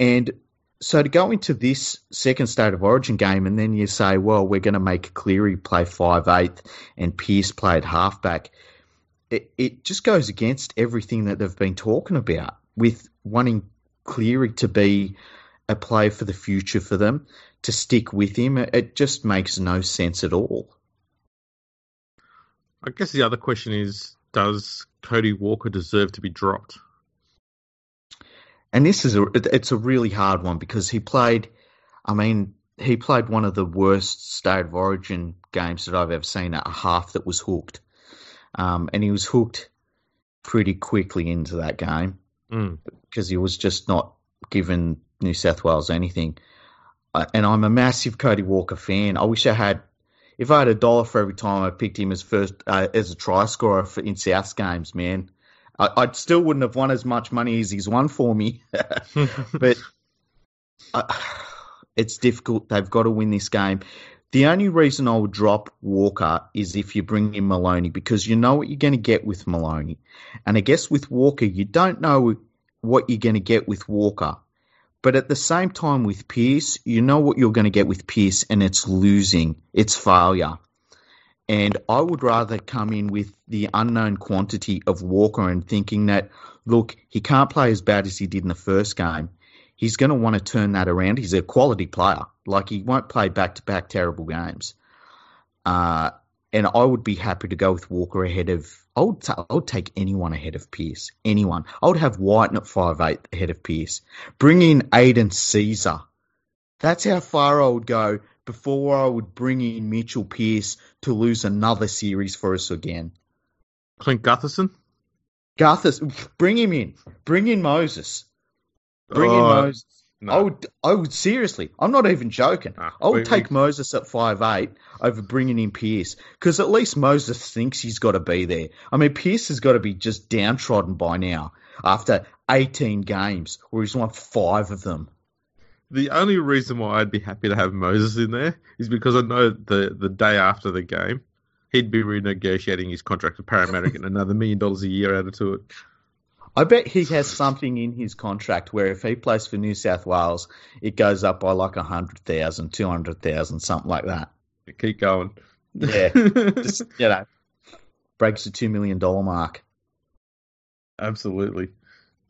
And 0.00 0.32
so 0.80 1.02
to 1.02 1.08
go 1.08 1.30
into 1.30 1.54
this 1.54 2.00
second 2.10 2.48
state 2.48 2.74
of 2.74 2.82
origin 2.82 3.16
game 3.16 3.46
and 3.46 3.58
then 3.58 3.74
you 3.74 3.86
say, 3.86 4.16
well, 4.16 4.46
we're 4.46 4.60
going 4.60 4.74
to 4.74 4.80
make 4.80 5.14
Cleary 5.14 5.56
play 5.56 5.84
five 5.84 6.26
eighth 6.28 6.62
and 6.96 7.16
Pearce 7.16 7.52
play 7.52 7.76
at 7.76 7.84
halfback, 7.84 8.50
it, 9.30 9.52
it 9.56 9.84
just 9.84 10.02
goes 10.02 10.28
against 10.28 10.74
everything 10.76 11.26
that 11.26 11.38
they've 11.38 11.56
been 11.56 11.74
talking 11.74 12.16
about 12.16 12.56
with 12.74 13.08
wanting 13.22 13.68
Cleary 14.04 14.52
to 14.54 14.68
be 14.68 15.16
a 15.68 15.76
player 15.76 16.10
for 16.10 16.24
the 16.24 16.32
future 16.32 16.80
for 16.80 16.96
them, 16.96 17.26
to 17.62 17.72
stick 17.72 18.12
with 18.12 18.34
him. 18.34 18.58
It 18.58 18.96
just 18.96 19.24
makes 19.24 19.58
no 19.58 19.82
sense 19.82 20.24
at 20.24 20.32
all. 20.32 20.74
I 22.84 22.90
guess 22.90 23.12
the 23.12 23.22
other 23.22 23.36
question 23.36 23.72
is, 23.72 24.16
does 24.32 24.86
Cody 25.02 25.32
Walker 25.32 25.68
deserve 25.68 26.12
to 26.12 26.20
be 26.20 26.30
dropped? 26.30 26.78
And 28.72 28.86
this 28.86 29.04
is 29.04 29.16
a 29.16 29.26
it's 29.34 29.72
a 29.72 29.76
really 29.76 30.08
hard 30.08 30.42
one 30.42 30.58
because 30.58 30.88
he 30.88 30.98
played 30.98 31.48
I 32.04 32.14
mean, 32.14 32.54
he 32.78 32.96
played 32.96 33.28
one 33.28 33.44
of 33.44 33.54
the 33.54 33.64
worst 33.64 34.34
state 34.34 34.66
of 34.66 34.74
origin 34.74 35.36
games 35.52 35.84
that 35.84 35.94
I've 35.94 36.10
ever 36.10 36.24
seen, 36.24 36.54
a 36.54 36.68
half 36.68 37.12
that 37.12 37.26
was 37.26 37.38
hooked. 37.38 37.80
Um, 38.54 38.90
and 38.92 39.02
he 39.02 39.10
was 39.10 39.24
hooked 39.24 39.68
pretty 40.42 40.74
quickly 40.74 41.30
into 41.30 41.56
that 41.56 41.76
game 41.76 42.18
Mm. 42.50 42.78
because 43.08 43.28
he 43.30 43.38
was 43.38 43.56
just 43.56 43.88
not 43.88 44.14
given 44.50 45.00
New 45.22 45.32
South 45.32 45.64
Wales 45.64 45.88
anything. 45.88 46.36
Uh, 47.14 47.24
and 47.32 47.46
I'm 47.46 47.64
a 47.64 47.70
massive 47.70 48.18
Cody 48.18 48.42
Walker 48.42 48.76
fan. 48.76 49.16
I 49.16 49.24
wish 49.24 49.46
I 49.46 49.54
had, 49.54 49.82
if 50.38 50.50
I 50.50 50.60
had 50.60 50.68
a 50.68 50.74
dollar 50.74 51.04
for 51.04 51.20
every 51.20 51.34
time 51.34 51.62
I 51.62 51.70
picked 51.70 51.98
him 51.98 52.12
as 52.12 52.22
first 52.22 52.54
uh, 52.66 52.88
as 52.92 53.10
a 53.10 53.14
try 53.14 53.46
scorer 53.46 53.84
for, 53.84 54.00
in 54.00 54.16
South's 54.16 54.52
games, 54.52 54.94
man, 54.94 55.30
I, 55.78 55.90
I 55.96 56.12
still 56.12 56.40
wouldn't 56.40 56.62
have 56.62 56.76
won 56.76 56.90
as 56.90 57.04
much 57.04 57.32
money 57.32 57.60
as 57.60 57.70
he's 57.70 57.88
won 57.88 58.08
for 58.08 58.34
me. 58.34 58.62
but 59.52 59.78
uh, 60.94 61.14
it's 61.96 62.18
difficult. 62.18 62.68
They've 62.68 62.88
got 62.88 63.04
to 63.04 63.10
win 63.10 63.30
this 63.30 63.48
game. 63.48 63.80
The 64.32 64.46
only 64.46 64.70
reason 64.70 65.08
I 65.08 65.16
would 65.16 65.30
drop 65.30 65.74
Walker 65.82 66.40
is 66.54 66.74
if 66.74 66.96
you 66.96 67.02
bring 67.02 67.34
in 67.34 67.48
Maloney 67.48 67.90
because 67.90 68.26
you 68.26 68.34
know 68.34 68.54
what 68.54 68.68
you're 68.68 68.78
going 68.78 68.94
to 68.94 68.98
get 68.98 69.26
with 69.26 69.46
Maloney. 69.46 69.98
And 70.46 70.56
I 70.56 70.60
guess 70.60 70.90
with 70.90 71.10
Walker, 71.10 71.44
you 71.44 71.66
don't 71.66 72.00
know 72.00 72.36
what 72.80 73.10
you're 73.10 73.18
going 73.18 73.34
to 73.34 73.40
get 73.40 73.68
with 73.68 73.86
Walker. 73.88 74.36
But 75.02 75.16
at 75.16 75.28
the 75.28 75.36
same 75.36 75.70
time 75.70 76.04
with 76.04 76.28
Pearce, 76.28 76.78
you 76.84 77.02
know 77.02 77.18
what 77.18 77.36
you're 77.36 77.50
going 77.50 77.64
to 77.64 77.70
get 77.70 77.88
with 77.88 78.06
Pearce, 78.06 78.44
and 78.48 78.62
it's 78.62 78.86
losing, 78.86 79.56
it's 79.72 79.96
failure. 79.96 80.58
And 81.48 81.76
I 81.88 82.00
would 82.00 82.22
rather 82.22 82.58
come 82.58 82.92
in 82.92 83.08
with 83.08 83.34
the 83.48 83.68
unknown 83.74 84.16
quantity 84.16 84.82
of 84.86 85.02
Walker 85.02 85.48
and 85.48 85.66
thinking 85.66 86.06
that, 86.06 86.30
look, 86.64 86.96
he 87.08 87.20
can't 87.20 87.50
play 87.50 87.72
as 87.72 87.82
bad 87.82 88.06
as 88.06 88.16
he 88.16 88.28
did 88.28 88.42
in 88.42 88.48
the 88.48 88.54
first 88.54 88.96
game. 88.96 89.28
He's 89.74 89.96
going 89.96 90.10
to 90.10 90.14
want 90.14 90.34
to 90.34 90.40
turn 90.40 90.72
that 90.72 90.88
around. 90.88 91.18
He's 91.18 91.34
a 91.34 91.42
quality 91.42 91.86
player. 91.86 92.22
Like, 92.46 92.68
he 92.68 92.82
won't 92.82 93.08
play 93.08 93.28
back 93.28 93.56
to 93.56 93.62
back 93.62 93.88
terrible 93.88 94.24
games. 94.24 94.74
Uh, 95.66 96.10
and 96.52 96.66
I 96.66 96.84
would 96.84 97.04
be 97.04 97.14
happy 97.14 97.48
to 97.48 97.56
go 97.56 97.72
with 97.72 97.90
Walker 97.90 98.24
ahead 98.24 98.48
of. 98.48 98.70
I 98.94 99.00
would, 99.02 99.20
ta- 99.22 99.46
I 99.48 99.54
would 99.54 99.66
take 99.66 99.90
anyone 99.96 100.32
ahead 100.32 100.54
of 100.54 100.70
Pearce. 100.70 101.10
Anyone. 101.24 101.64
I 101.82 101.86
would 101.88 101.96
have 101.96 102.18
White 102.18 102.54
at 102.54 102.66
five 102.66 103.00
eight 103.00 103.20
ahead 103.32 103.50
of 103.50 103.62
Pearce. 103.62 104.02
Bring 104.38 104.62
in 104.62 104.88
Aidan 104.94 105.30
Sezer. 105.30 106.02
That's 106.80 107.04
how 107.04 107.20
far 107.20 107.62
I 107.62 107.68
would 107.68 107.86
go 107.86 108.20
before 108.44 108.96
I 108.96 109.06
would 109.06 109.34
bring 109.34 109.60
in 109.60 109.88
Mitchell 109.88 110.24
Pearce 110.24 110.76
to 111.02 111.14
lose 111.14 111.44
another 111.44 111.88
series 111.88 112.34
for 112.36 112.54
us 112.54 112.70
again. 112.70 113.12
Clint 113.98 114.22
Gutherson. 114.22 114.70
Garthus, 115.58 116.00
bring 116.38 116.58
him 116.58 116.72
in. 116.72 116.94
Bring 117.24 117.46
in 117.46 117.62
Moses. 117.62 118.24
Bring 119.08 119.30
in 119.30 119.38
Oh, 119.38 119.48
Moses. 119.48 120.01
No. 120.22 120.32
I 120.32 120.40
would, 120.40 120.66
I 120.84 120.94
would 120.94 121.12
seriously. 121.12 121.70
I'm 121.80 121.90
not 121.90 122.06
even 122.06 122.30
joking. 122.30 122.74
Nah, 122.78 122.92
I 123.00 123.08
would 123.08 123.16
we- 123.18 123.24
take 123.24 123.50
we- 123.50 123.54
Moses 123.54 123.92
at 123.92 124.06
five 124.06 124.40
eight 124.40 124.70
over 125.00 125.20
bringing 125.20 125.58
in 125.58 125.72
Pearce 125.72 126.14
because 126.34 126.60
at 126.60 126.70
least 126.70 126.96
Moses 126.96 127.50
thinks 127.50 127.80
he's 127.80 127.98
got 127.98 128.12
to 128.12 128.20
be 128.20 128.44
there. 128.44 128.68
I 128.92 128.98
mean, 128.98 129.14
Pearce 129.14 129.48
has 129.48 129.58
got 129.58 129.72
to 129.72 129.80
be 129.80 129.94
just 129.94 130.28
downtrodden 130.28 130.94
by 130.94 131.16
now 131.16 131.52
after 131.82 132.24
18 132.48 133.00
games 133.00 133.58
where 133.70 133.82
he's 133.82 133.96
won 133.96 134.10
five 134.10 134.70
of 134.70 134.82
them. 134.82 135.08
The 135.90 136.10
only 136.10 136.38
reason 136.38 136.78
why 136.78 137.00
I'd 137.00 137.10
be 137.10 137.18
happy 137.18 137.48
to 137.48 137.56
have 137.56 137.72
Moses 137.72 138.16
in 138.16 138.30
there 138.30 138.58
is 138.78 138.88
because 138.88 139.16
I 139.16 139.22
know 139.22 139.50
the 139.50 139.94
the 139.98 140.08
day 140.08 140.36
after 140.38 140.70
the 140.70 140.82
game, 140.82 141.22
he'd 141.72 141.90
be 141.90 142.02
renegotiating 142.04 142.90
his 142.90 143.02
contract 143.02 143.38
with 143.38 143.46
Parramatta 143.46 143.90
and 143.94 144.04
another 144.04 144.34
million 144.34 144.58
dollars 144.58 144.84
a 144.84 144.88
year 144.88 145.18
added 145.18 145.34
to 145.34 145.54
it. 145.54 145.60
I 146.54 146.64
bet 146.64 146.86
he 146.86 147.04
has 147.06 147.28
something 147.28 147.78
in 147.78 147.92
his 147.92 148.14
contract 148.14 148.72
where 148.72 148.88
if 148.88 149.02
he 149.02 149.16
plays 149.16 149.46
for 149.46 149.56
New 149.56 149.74
South 149.74 150.04
Wales, 150.04 150.48
it 150.82 150.96
goes 150.96 151.24
up 151.24 151.40
by 151.40 151.52
like 151.52 151.76
100,000, 151.76 152.72
200,000, 152.72 153.60
something 153.60 153.88
like 153.88 154.06
that. 154.06 154.30
Keep 154.78 155.00
going. 155.00 155.30
Yeah. 155.74 156.08
Just, 156.14 156.82
you 156.98 157.08
know, 157.08 157.24
breaks 158.18 158.44
the 158.44 158.50
$2 158.50 158.70
million 158.70 158.98
mark. 158.98 159.64
Absolutely. 160.98 161.68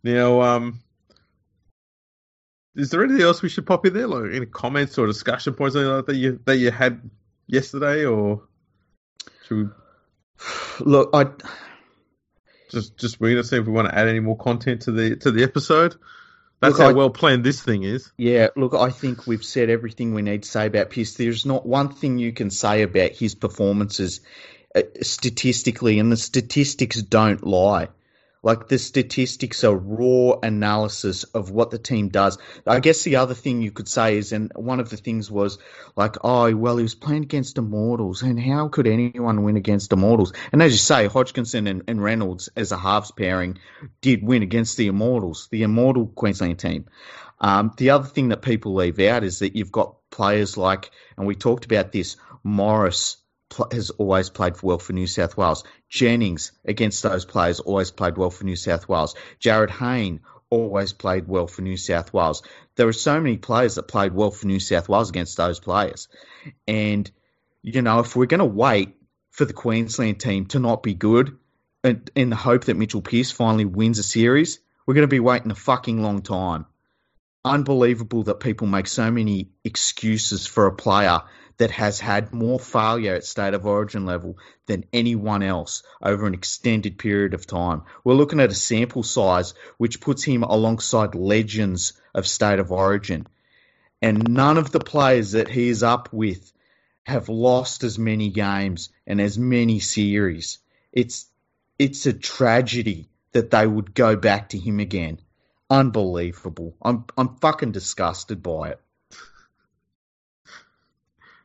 Now, 0.04 0.40
um, 0.42 0.80
is 2.74 2.90
there 2.90 3.04
anything 3.04 3.22
else 3.22 3.42
we 3.42 3.48
should 3.48 3.66
pop 3.66 3.84
in 3.86 3.92
there, 3.92 4.06
like 4.06 4.34
any 4.34 4.46
comments 4.46 4.98
or 4.98 5.06
discussion 5.06 5.54
points 5.54 5.76
anything 5.76 5.92
like 5.92 6.06
that 6.06 6.16
you 6.16 6.40
that 6.46 6.56
you 6.56 6.70
had 6.70 7.10
yesterday, 7.46 8.04
or 8.06 8.42
should 9.46 9.56
we 9.58 9.64
Look, 10.80 11.10
I, 11.12 11.26
just 12.72 12.96
just 12.96 13.20
we're 13.20 13.30
gonna 13.30 13.44
see 13.44 13.56
if 13.56 13.66
we 13.66 13.72
want 13.72 13.88
to 13.88 13.94
add 13.96 14.08
any 14.08 14.20
more 14.20 14.36
content 14.36 14.82
to 14.82 14.92
the 14.92 15.16
to 15.16 15.30
the 15.30 15.42
episode? 15.44 15.94
That's 16.60 16.74
Look, 16.74 16.82
how 16.82 16.88
I- 16.90 16.92
well 16.92 17.10
planned 17.10 17.44
this 17.44 17.60
thing 17.60 17.82
is. 17.82 18.10
Yeah, 18.16 18.48
look, 18.56 18.74
I 18.74 18.90
think 18.90 19.26
we've 19.26 19.44
said 19.44 19.68
everything 19.70 20.14
we 20.14 20.22
need 20.22 20.44
to 20.44 20.48
say 20.48 20.66
about 20.66 20.90
Pearce. 20.90 21.14
There's 21.14 21.44
not 21.46 21.66
one 21.66 21.88
thing 21.90 22.18
you 22.18 22.32
can 22.32 22.50
say 22.50 22.82
about 22.82 23.10
his 23.10 23.34
performances 23.34 24.20
uh, 24.74 24.82
statistically, 25.02 25.98
and 25.98 26.10
the 26.10 26.16
statistics 26.16 27.02
don't 27.02 27.44
lie. 27.44 27.88
Like 28.42 28.66
the 28.66 28.78
statistics 28.78 29.62
are 29.62 29.76
raw 29.76 30.38
analysis 30.42 31.22
of 31.24 31.50
what 31.50 31.70
the 31.70 31.78
team 31.78 32.08
does. 32.08 32.38
I 32.66 32.80
guess 32.80 33.04
the 33.04 33.16
other 33.16 33.34
thing 33.34 33.62
you 33.62 33.70
could 33.70 33.88
say 33.88 34.16
is, 34.16 34.32
and 34.32 34.50
one 34.56 34.80
of 34.80 34.90
the 34.90 34.96
things 34.96 35.30
was 35.30 35.58
like, 35.96 36.16
oh, 36.24 36.54
well, 36.56 36.76
he 36.76 36.82
was 36.82 36.96
playing 36.96 37.22
against 37.22 37.58
Immortals, 37.58 38.22
and 38.22 38.40
how 38.40 38.68
could 38.68 38.86
anyone 38.86 39.44
win 39.44 39.56
against 39.56 39.92
Immortals? 39.92 40.32
And 40.50 40.60
as 40.62 40.72
you 40.72 40.78
say, 40.78 41.06
Hodkinson 41.08 41.68
and, 41.68 41.82
and 41.86 42.02
Reynolds 42.02 42.48
as 42.56 42.72
a 42.72 42.76
halves 42.76 43.12
pairing 43.12 43.58
did 44.00 44.26
win 44.26 44.42
against 44.42 44.76
the 44.76 44.88
Immortals, 44.88 45.48
the 45.50 45.62
Immortal 45.62 46.08
Queensland 46.08 46.58
team. 46.58 46.86
Um, 47.40 47.72
the 47.76 47.90
other 47.90 48.06
thing 48.06 48.28
that 48.28 48.42
people 48.42 48.74
leave 48.74 48.98
out 49.00 49.24
is 49.24 49.40
that 49.40 49.56
you've 49.56 49.72
got 49.72 49.96
players 50.10 50.56
like, 50.56 50.90
and 51.16 51.26
we 51.26 51.34
talked 51.34 51.64
about 51.64 51.92
this, 51.92 52.16
Morris 52.42 53.18
has 53.70 53.90
always 53.90 54.30
played 54.30 54.54
well 54.62 54.78
for 54.78 54.92
New 54.92 55.06
South 55.06 55.36
Wales. 55.36 55.64
Jennings, 55.92 56.52
against 56.64 57.02
those 57.02 57.26
players, 57.26 57.60
always 57.60 57.90
played 57.90 58.16
well 58.16 58.30
for 58.30 58.44
New 58.44 58.56
South 58.56 58.88
Wales. 58.88 59.14
Jarryd 59.40 59.68
Hayne 59.68 60.20
always 60.48 60.94
played 60.94 61.28
well 61.28 61.46
for 61.46 61.60
New 61.60 61.76
South 61.76 62.14
Wales. 62.14 62.42
There 62.76 62.88
are 62.88 62.94
so 62.94 63.20
many 63.20 63.36
players 63.36 63.74
that 63.74 63.82
played 63.88 64.14
well 64.14 64.30
for 64.30 64.46
New 64.46 64.58
South 64.58 64.88
Wales 64.88 65.10
against 65.10 65.36
those 65.36 65.60
players. 65.60 66.08
And, 66.66 67.10
you 67.60 67.82
know, 67.82 68.00
if 68.00 68.16
we're 68.16 68.24
going 68.24 68.38
to 68.38 68.46
wait 68.46 68.94
for 69.32 69.44
the 69.44 69.52
Queensland 69.52 70.18
team 70.18 70.46
to 70.46 70.58
not 70.58 70.82
be 70.82 70.94
good 70.94 71.36
in 71.84 72.30
the 72.30 72.36
hope 72.36 72.64
that 72.64 72.78
Mitchell 72.78 73.02
Pearce 73.02 73.30
finally 73.30 73.66
wins 73.66 73.98
a 73.98 74.02
series, 74.02 74.60
we're 74.86 74.94
going 74.94 75.02
to 75.02 75.08
be 75.08 75.20
waiting 75.20 75.50
a 75.50 75.54
fucking 75.54 76.02
long 76.02 76.22
time 76.22 76.64
unbelievable 77.44 78.22
that 78.24 78.40
people 78.40 78.66
make 78.66 78.86
so 78.86 79.10
many 79.10 79.50
excuses 79.64 80.46
for 80.46 80.66
a 80.66 80.74
player 80.74 81.22
that 81.58 81.70
has 81.70 82.00
had 82.00 82.32
more 82.32 82.58
failure 82.58 83.14
at 83.14 83.24
state 83.24 83.54
of 83.54 83.66
origin 83.66 84.06
level 84.06 84.38
than 84.66 84.84
anyone 84.92 85.42
else 85.42 85.82
over 86.02 86.26
an 86.26 86.34
extended 86.34 86.98
period 86.98 87.34
of 87.34 87.46
time. 87.46 87.82
We're 88.04 88.14
looking 88.14 88.40
at 88.40 88.50
a 88.50 88.54
sample 88.54 89.02
size 89.02 89.54
which 89.78 90.00
puts 90.00 90.22
him 90.22 90.42
alongside 90.42 91.14
legends 91.14 91.92
of 92.14 92.26
state 92.26 92.58
of 92.58 92.72
origin. 92.72 93.26
And 94.00 94.28
none 94.28 94.58
of 94.58 94.72
the 94.72 94.80
players 94.80 95.32
that 95.32 95.48
he 95.48 95.68
is 95.68 95.82
up 95.82 96.12
with 96.12 96.52
have 97.04 97.28
lost 97.28 97.84
as 97.84 97.98
many 97.98 98.30
games 98.30 98.90
and 99.06 99.20
as 99.20 99.38
many 99.38 99.80
series. 99.80 100.58
It's 100.92 101.26
it's 101.78 102.06
a 102.06 102.12
tragedy 102.12 103.08
that 103.32 103.50
they 103.50 103.66
would 103.66 103.94
go 103.94 104.14
back 104.16 104.50
to 104.50 104.58
him 104.58 104.78
again 104.78 105.18
unbelievable. 105.72 106.76
I'm 106.82 107.06
I'm 107.16 107.36
fucking 107.36 107.72
disgusted 107.72 108.42
by 108.42 108.70
it. 108.70 108.80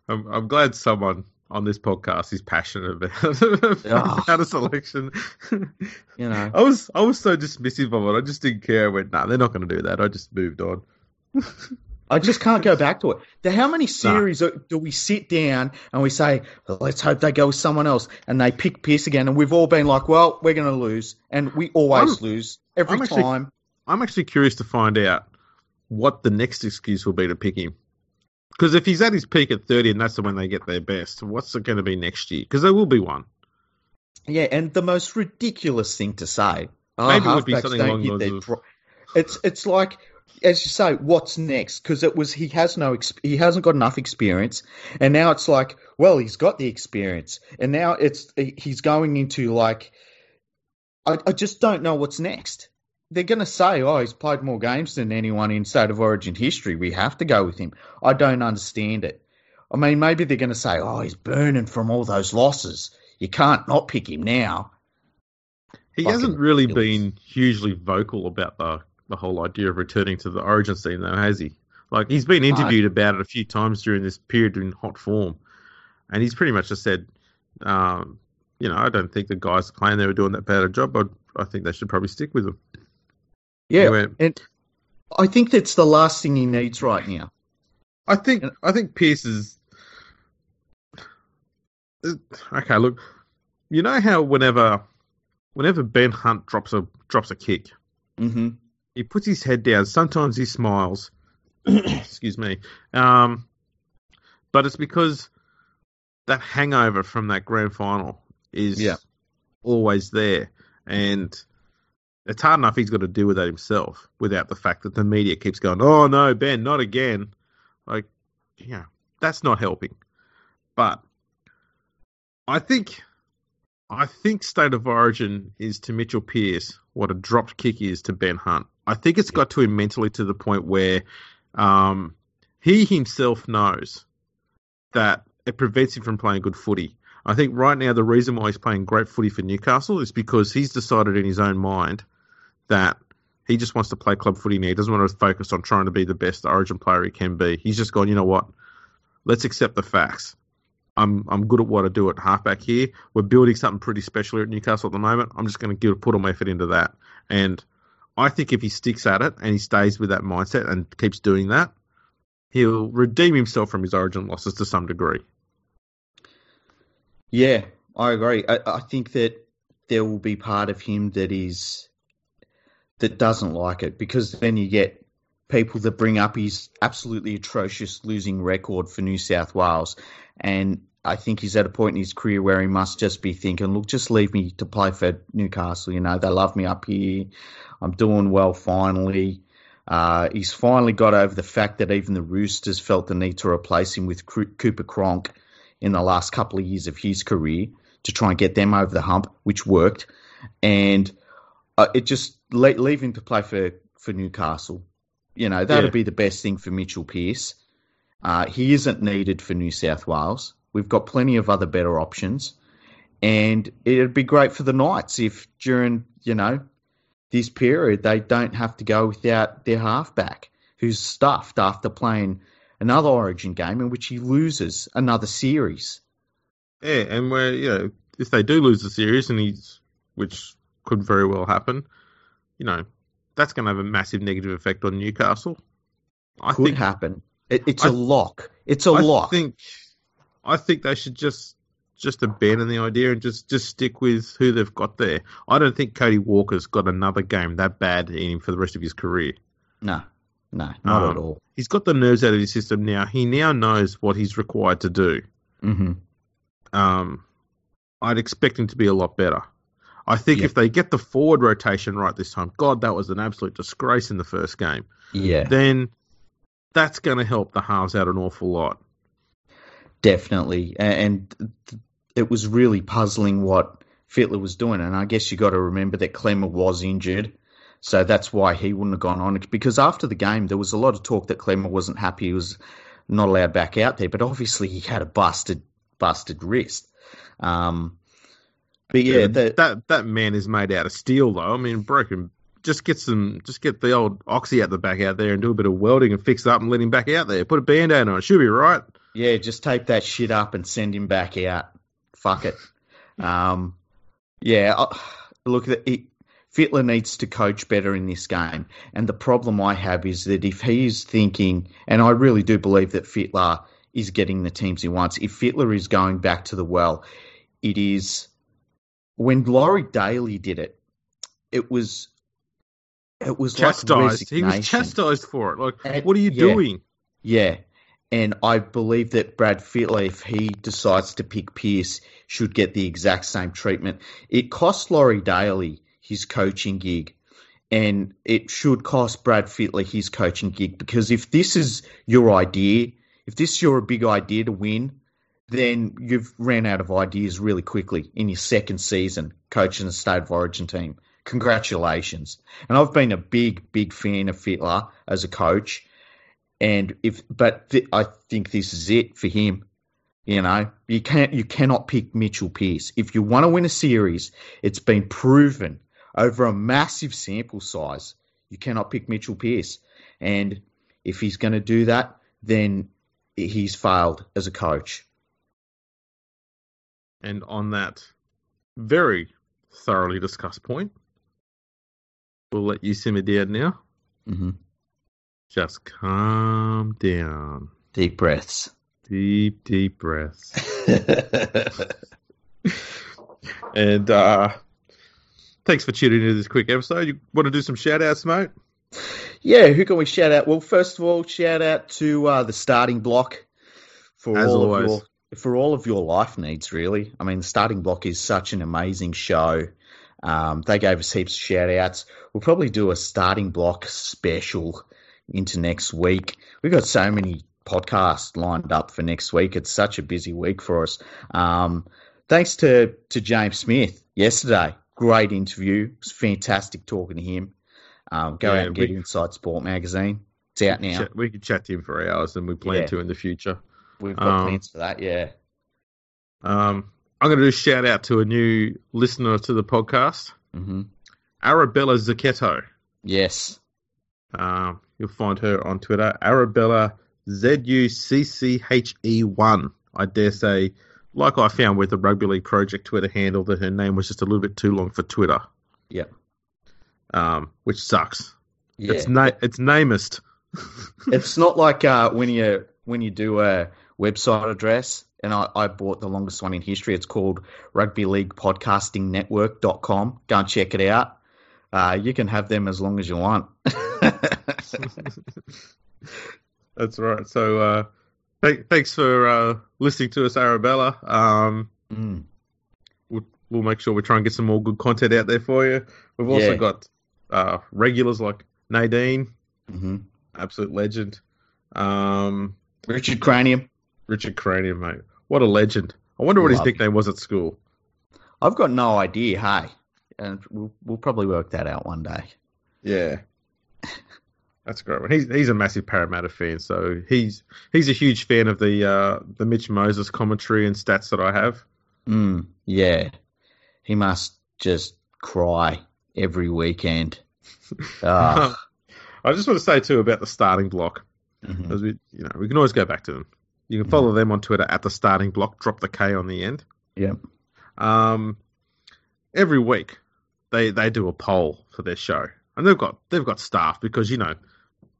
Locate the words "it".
8.15-8.17, 13.11-13.17, 31.55-31.63, 37.29-37.35, 42.03-42.15, 59.05-59.21, 73.15-73.21, 135.45-135.57, 159.21-159.35, 173.83-173.97, 201.93-202.05, 237.49-237.63, 272.15-272.29, 296.45-296.49, 298.17-298.23, 302.45-302.55, 305.67-306.03, 317.61-317.77, 320.59-320.79, 321.51-321.69, 323.19-323.37, 325.53-325.59, 334.29-334.49, 338.23-338.49, 358.89-359.17, 425.91-425.99, 470.73-470.81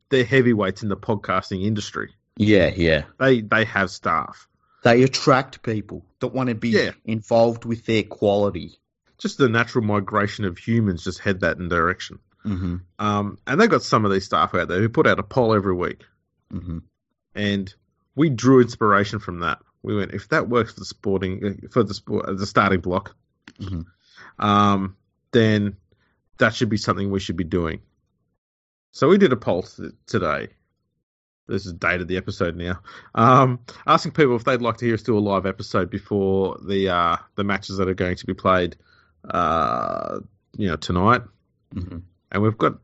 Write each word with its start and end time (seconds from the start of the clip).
they're 0.09 0.24
heavyweights 0.26 0.84
in 0.84 0.89
the 0.89 0.97
podcasting 0.97 1.65
industry. 1.65 2.13
Yeah, 2.36 2.72
yeah. 2.76 3.05
They 3.20 3.41
they 3.41 3.65
have 3.65 3.89
staff. 3.89 4.47
They 4.84 5.03
attract 5.03 5.63
people 5.63 6.05
that 6.20 6.28
want 6.28 6.49
to 6.49 6.55
be 6.55 6.70
Yeah. 6.70 6.91
involved 7.05 7.65
with 7.65 7.86
their 7.86 8.03
quality. 8.03 8.78
Just 9.18 9.38
the 9.39 9.49
natural 9.49 9.84
migration 9.84 10.45
of 10.45 10.57
humans 10.57 11.03
just 11.03 11.20
head 11.20 11.39
that 11.39 11.57
in 11.57 11.68
direction. 11.68 12.20
hmm 12.43 12.78
Um, 12.99 13.39
and 13.47 13.59
they've 13.59 13.70
got 13.70 13.82
some 13.82 14.05
of 14.05 14.11
these 14.11 14.26
staff 14.26 14.53
out 14.53 14.68
there 14.68 14.80
who 14.80 14.88
put 14.89 15.07
out 15.07 15.20
a 15.20 15.24
poll 15.24 15.53
every 15.55 15.74
week, 15.74 16.03
hmm 16.51 16.80
and 17.34 17.74
we 18.18 18.30
drew 18.30 18.61
inspiration 18.61 19.20
from 19.20 19.39
that. 19.41 19.59
We 19.84 19.95
went, 19.95 20.11
if 20.13 20.28
that 20.30 20.49
works 20.49 20.74
for 20.74 20.80
the 20.82 20.86
sporting 20.86 21.70
for 21.72 21.84
the 21.84 21.93
sport, 21.93 22.26
the 22.38 22.45
starting 22.45 22.82
block, 22.82 23.15
Mhm. 23.61 23.86
um, 24.39 24.97
then 25.32 25.78
that 26.39 26.53
should 26.53 26.70
be 26.70 26.78
something 26.78 27.09
we 27.09 27.20
should 27.20 27.38
be 27.38 27.43
doing. 27.45 27.80
So 28.91 29.07
we 29.07 29.18
did 29.18 29.32
a 29.32 29.38
poll 29.38 29.63
t- 29.63 29.91
today. 30.07 30.49
This 31.47 31.65
is 31.65 31.74
date 31.74 32.01
of 32.01 32.07
the 32.07 32.18
episode 32.18 32.55
now. 32.57 32.82
Um, 33.15 33.59
asking 33.86 34.11
people 34.13 34.36
if 34.36 34.43
they'd 34.43 34.61
like 34.61 34.78
to 34.78 34.86
hear 34.86 34.95
us 34.95 35.03
do 35.03 35.18
a 35.18 35.20
live 35.20 35.45
episode 35.45 35.89
before 35.89 36.57
the 36.68 36.89
uh, 36.89 37.18
the 37.36 37.43
matches 37.43 37.78
that 37.78 37.88
are 37.88 37.93
going 37.93 38.15
to 38.18 38.26
be 38.26 38.34
played, 38.34 38.76
uh, 39.30 40.20
you 40.57 40.68
know, 40.68 40.76
tonight. 40.76 41.22
hmm 41.72 41.99
And 42.32 42.43
we've 42.43 42.57
got 42.57 42.80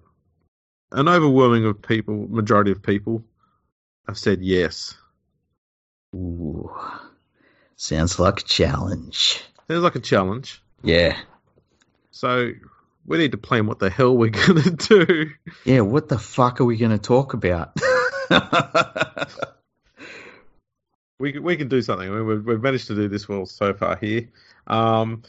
an 0.92 1.10
overwhelming 1.10 1.66
of 1.66 1.82
people, 1.82 2.28
majority 2.30 2.72
of 2.72 2.82
people, 2.84 3.26
have 4.08 4.18
said 4.18 4.42
yes. 4.42 4.96
Ooh, 6.14 6.72
sounds 7.76 8.20
like 8.20 8.40
a 8.42 8.44
challenge. 8.44 9.42
Sounds 9.70 9.84
like 9.84 9.96
a 9.96 10.00
challenge. 10.00 10.62
Yeah, 10.84 11.18
So 12.12 12.52
we 13.06 13.18
need 13.18 13.32
to 13.32 13.38
plan 13.38 13.66
what 13.68 13.80
the 13.80 13.90
hell 13.90 14.16
we're 14.18 14.30
gonna 14.48 14.72
do. 14.72 15.30
yeah. 15.66 15.80
What 15.82 16.10
the 16.10 16.20
fuck 16.20 16.60
are 16.62 16.66
we 16.66 16.78
going 16.78 16.92
to 16.92 16.98
talk 16.98 17.34
about? 17.34 17.72
We 21.20 21.32
can, 21.32 21.44
we 21.44 21.56
can 21.56 21.70
do 21.70 21.82
something. 21.82 22.10
I 22.10 22.12
mean, 22.12 22.26
we've, 22.26 22.44
we've 22.46 22.62
managed 22.62 22.88
to 22.88 22.96
do 22.96 23.08
this 23.08 23.30
well 23.30 23.46
so 23.46 23.74
far 23.74 23.96
here. 23.96 24.28
Um, 24.68 25.24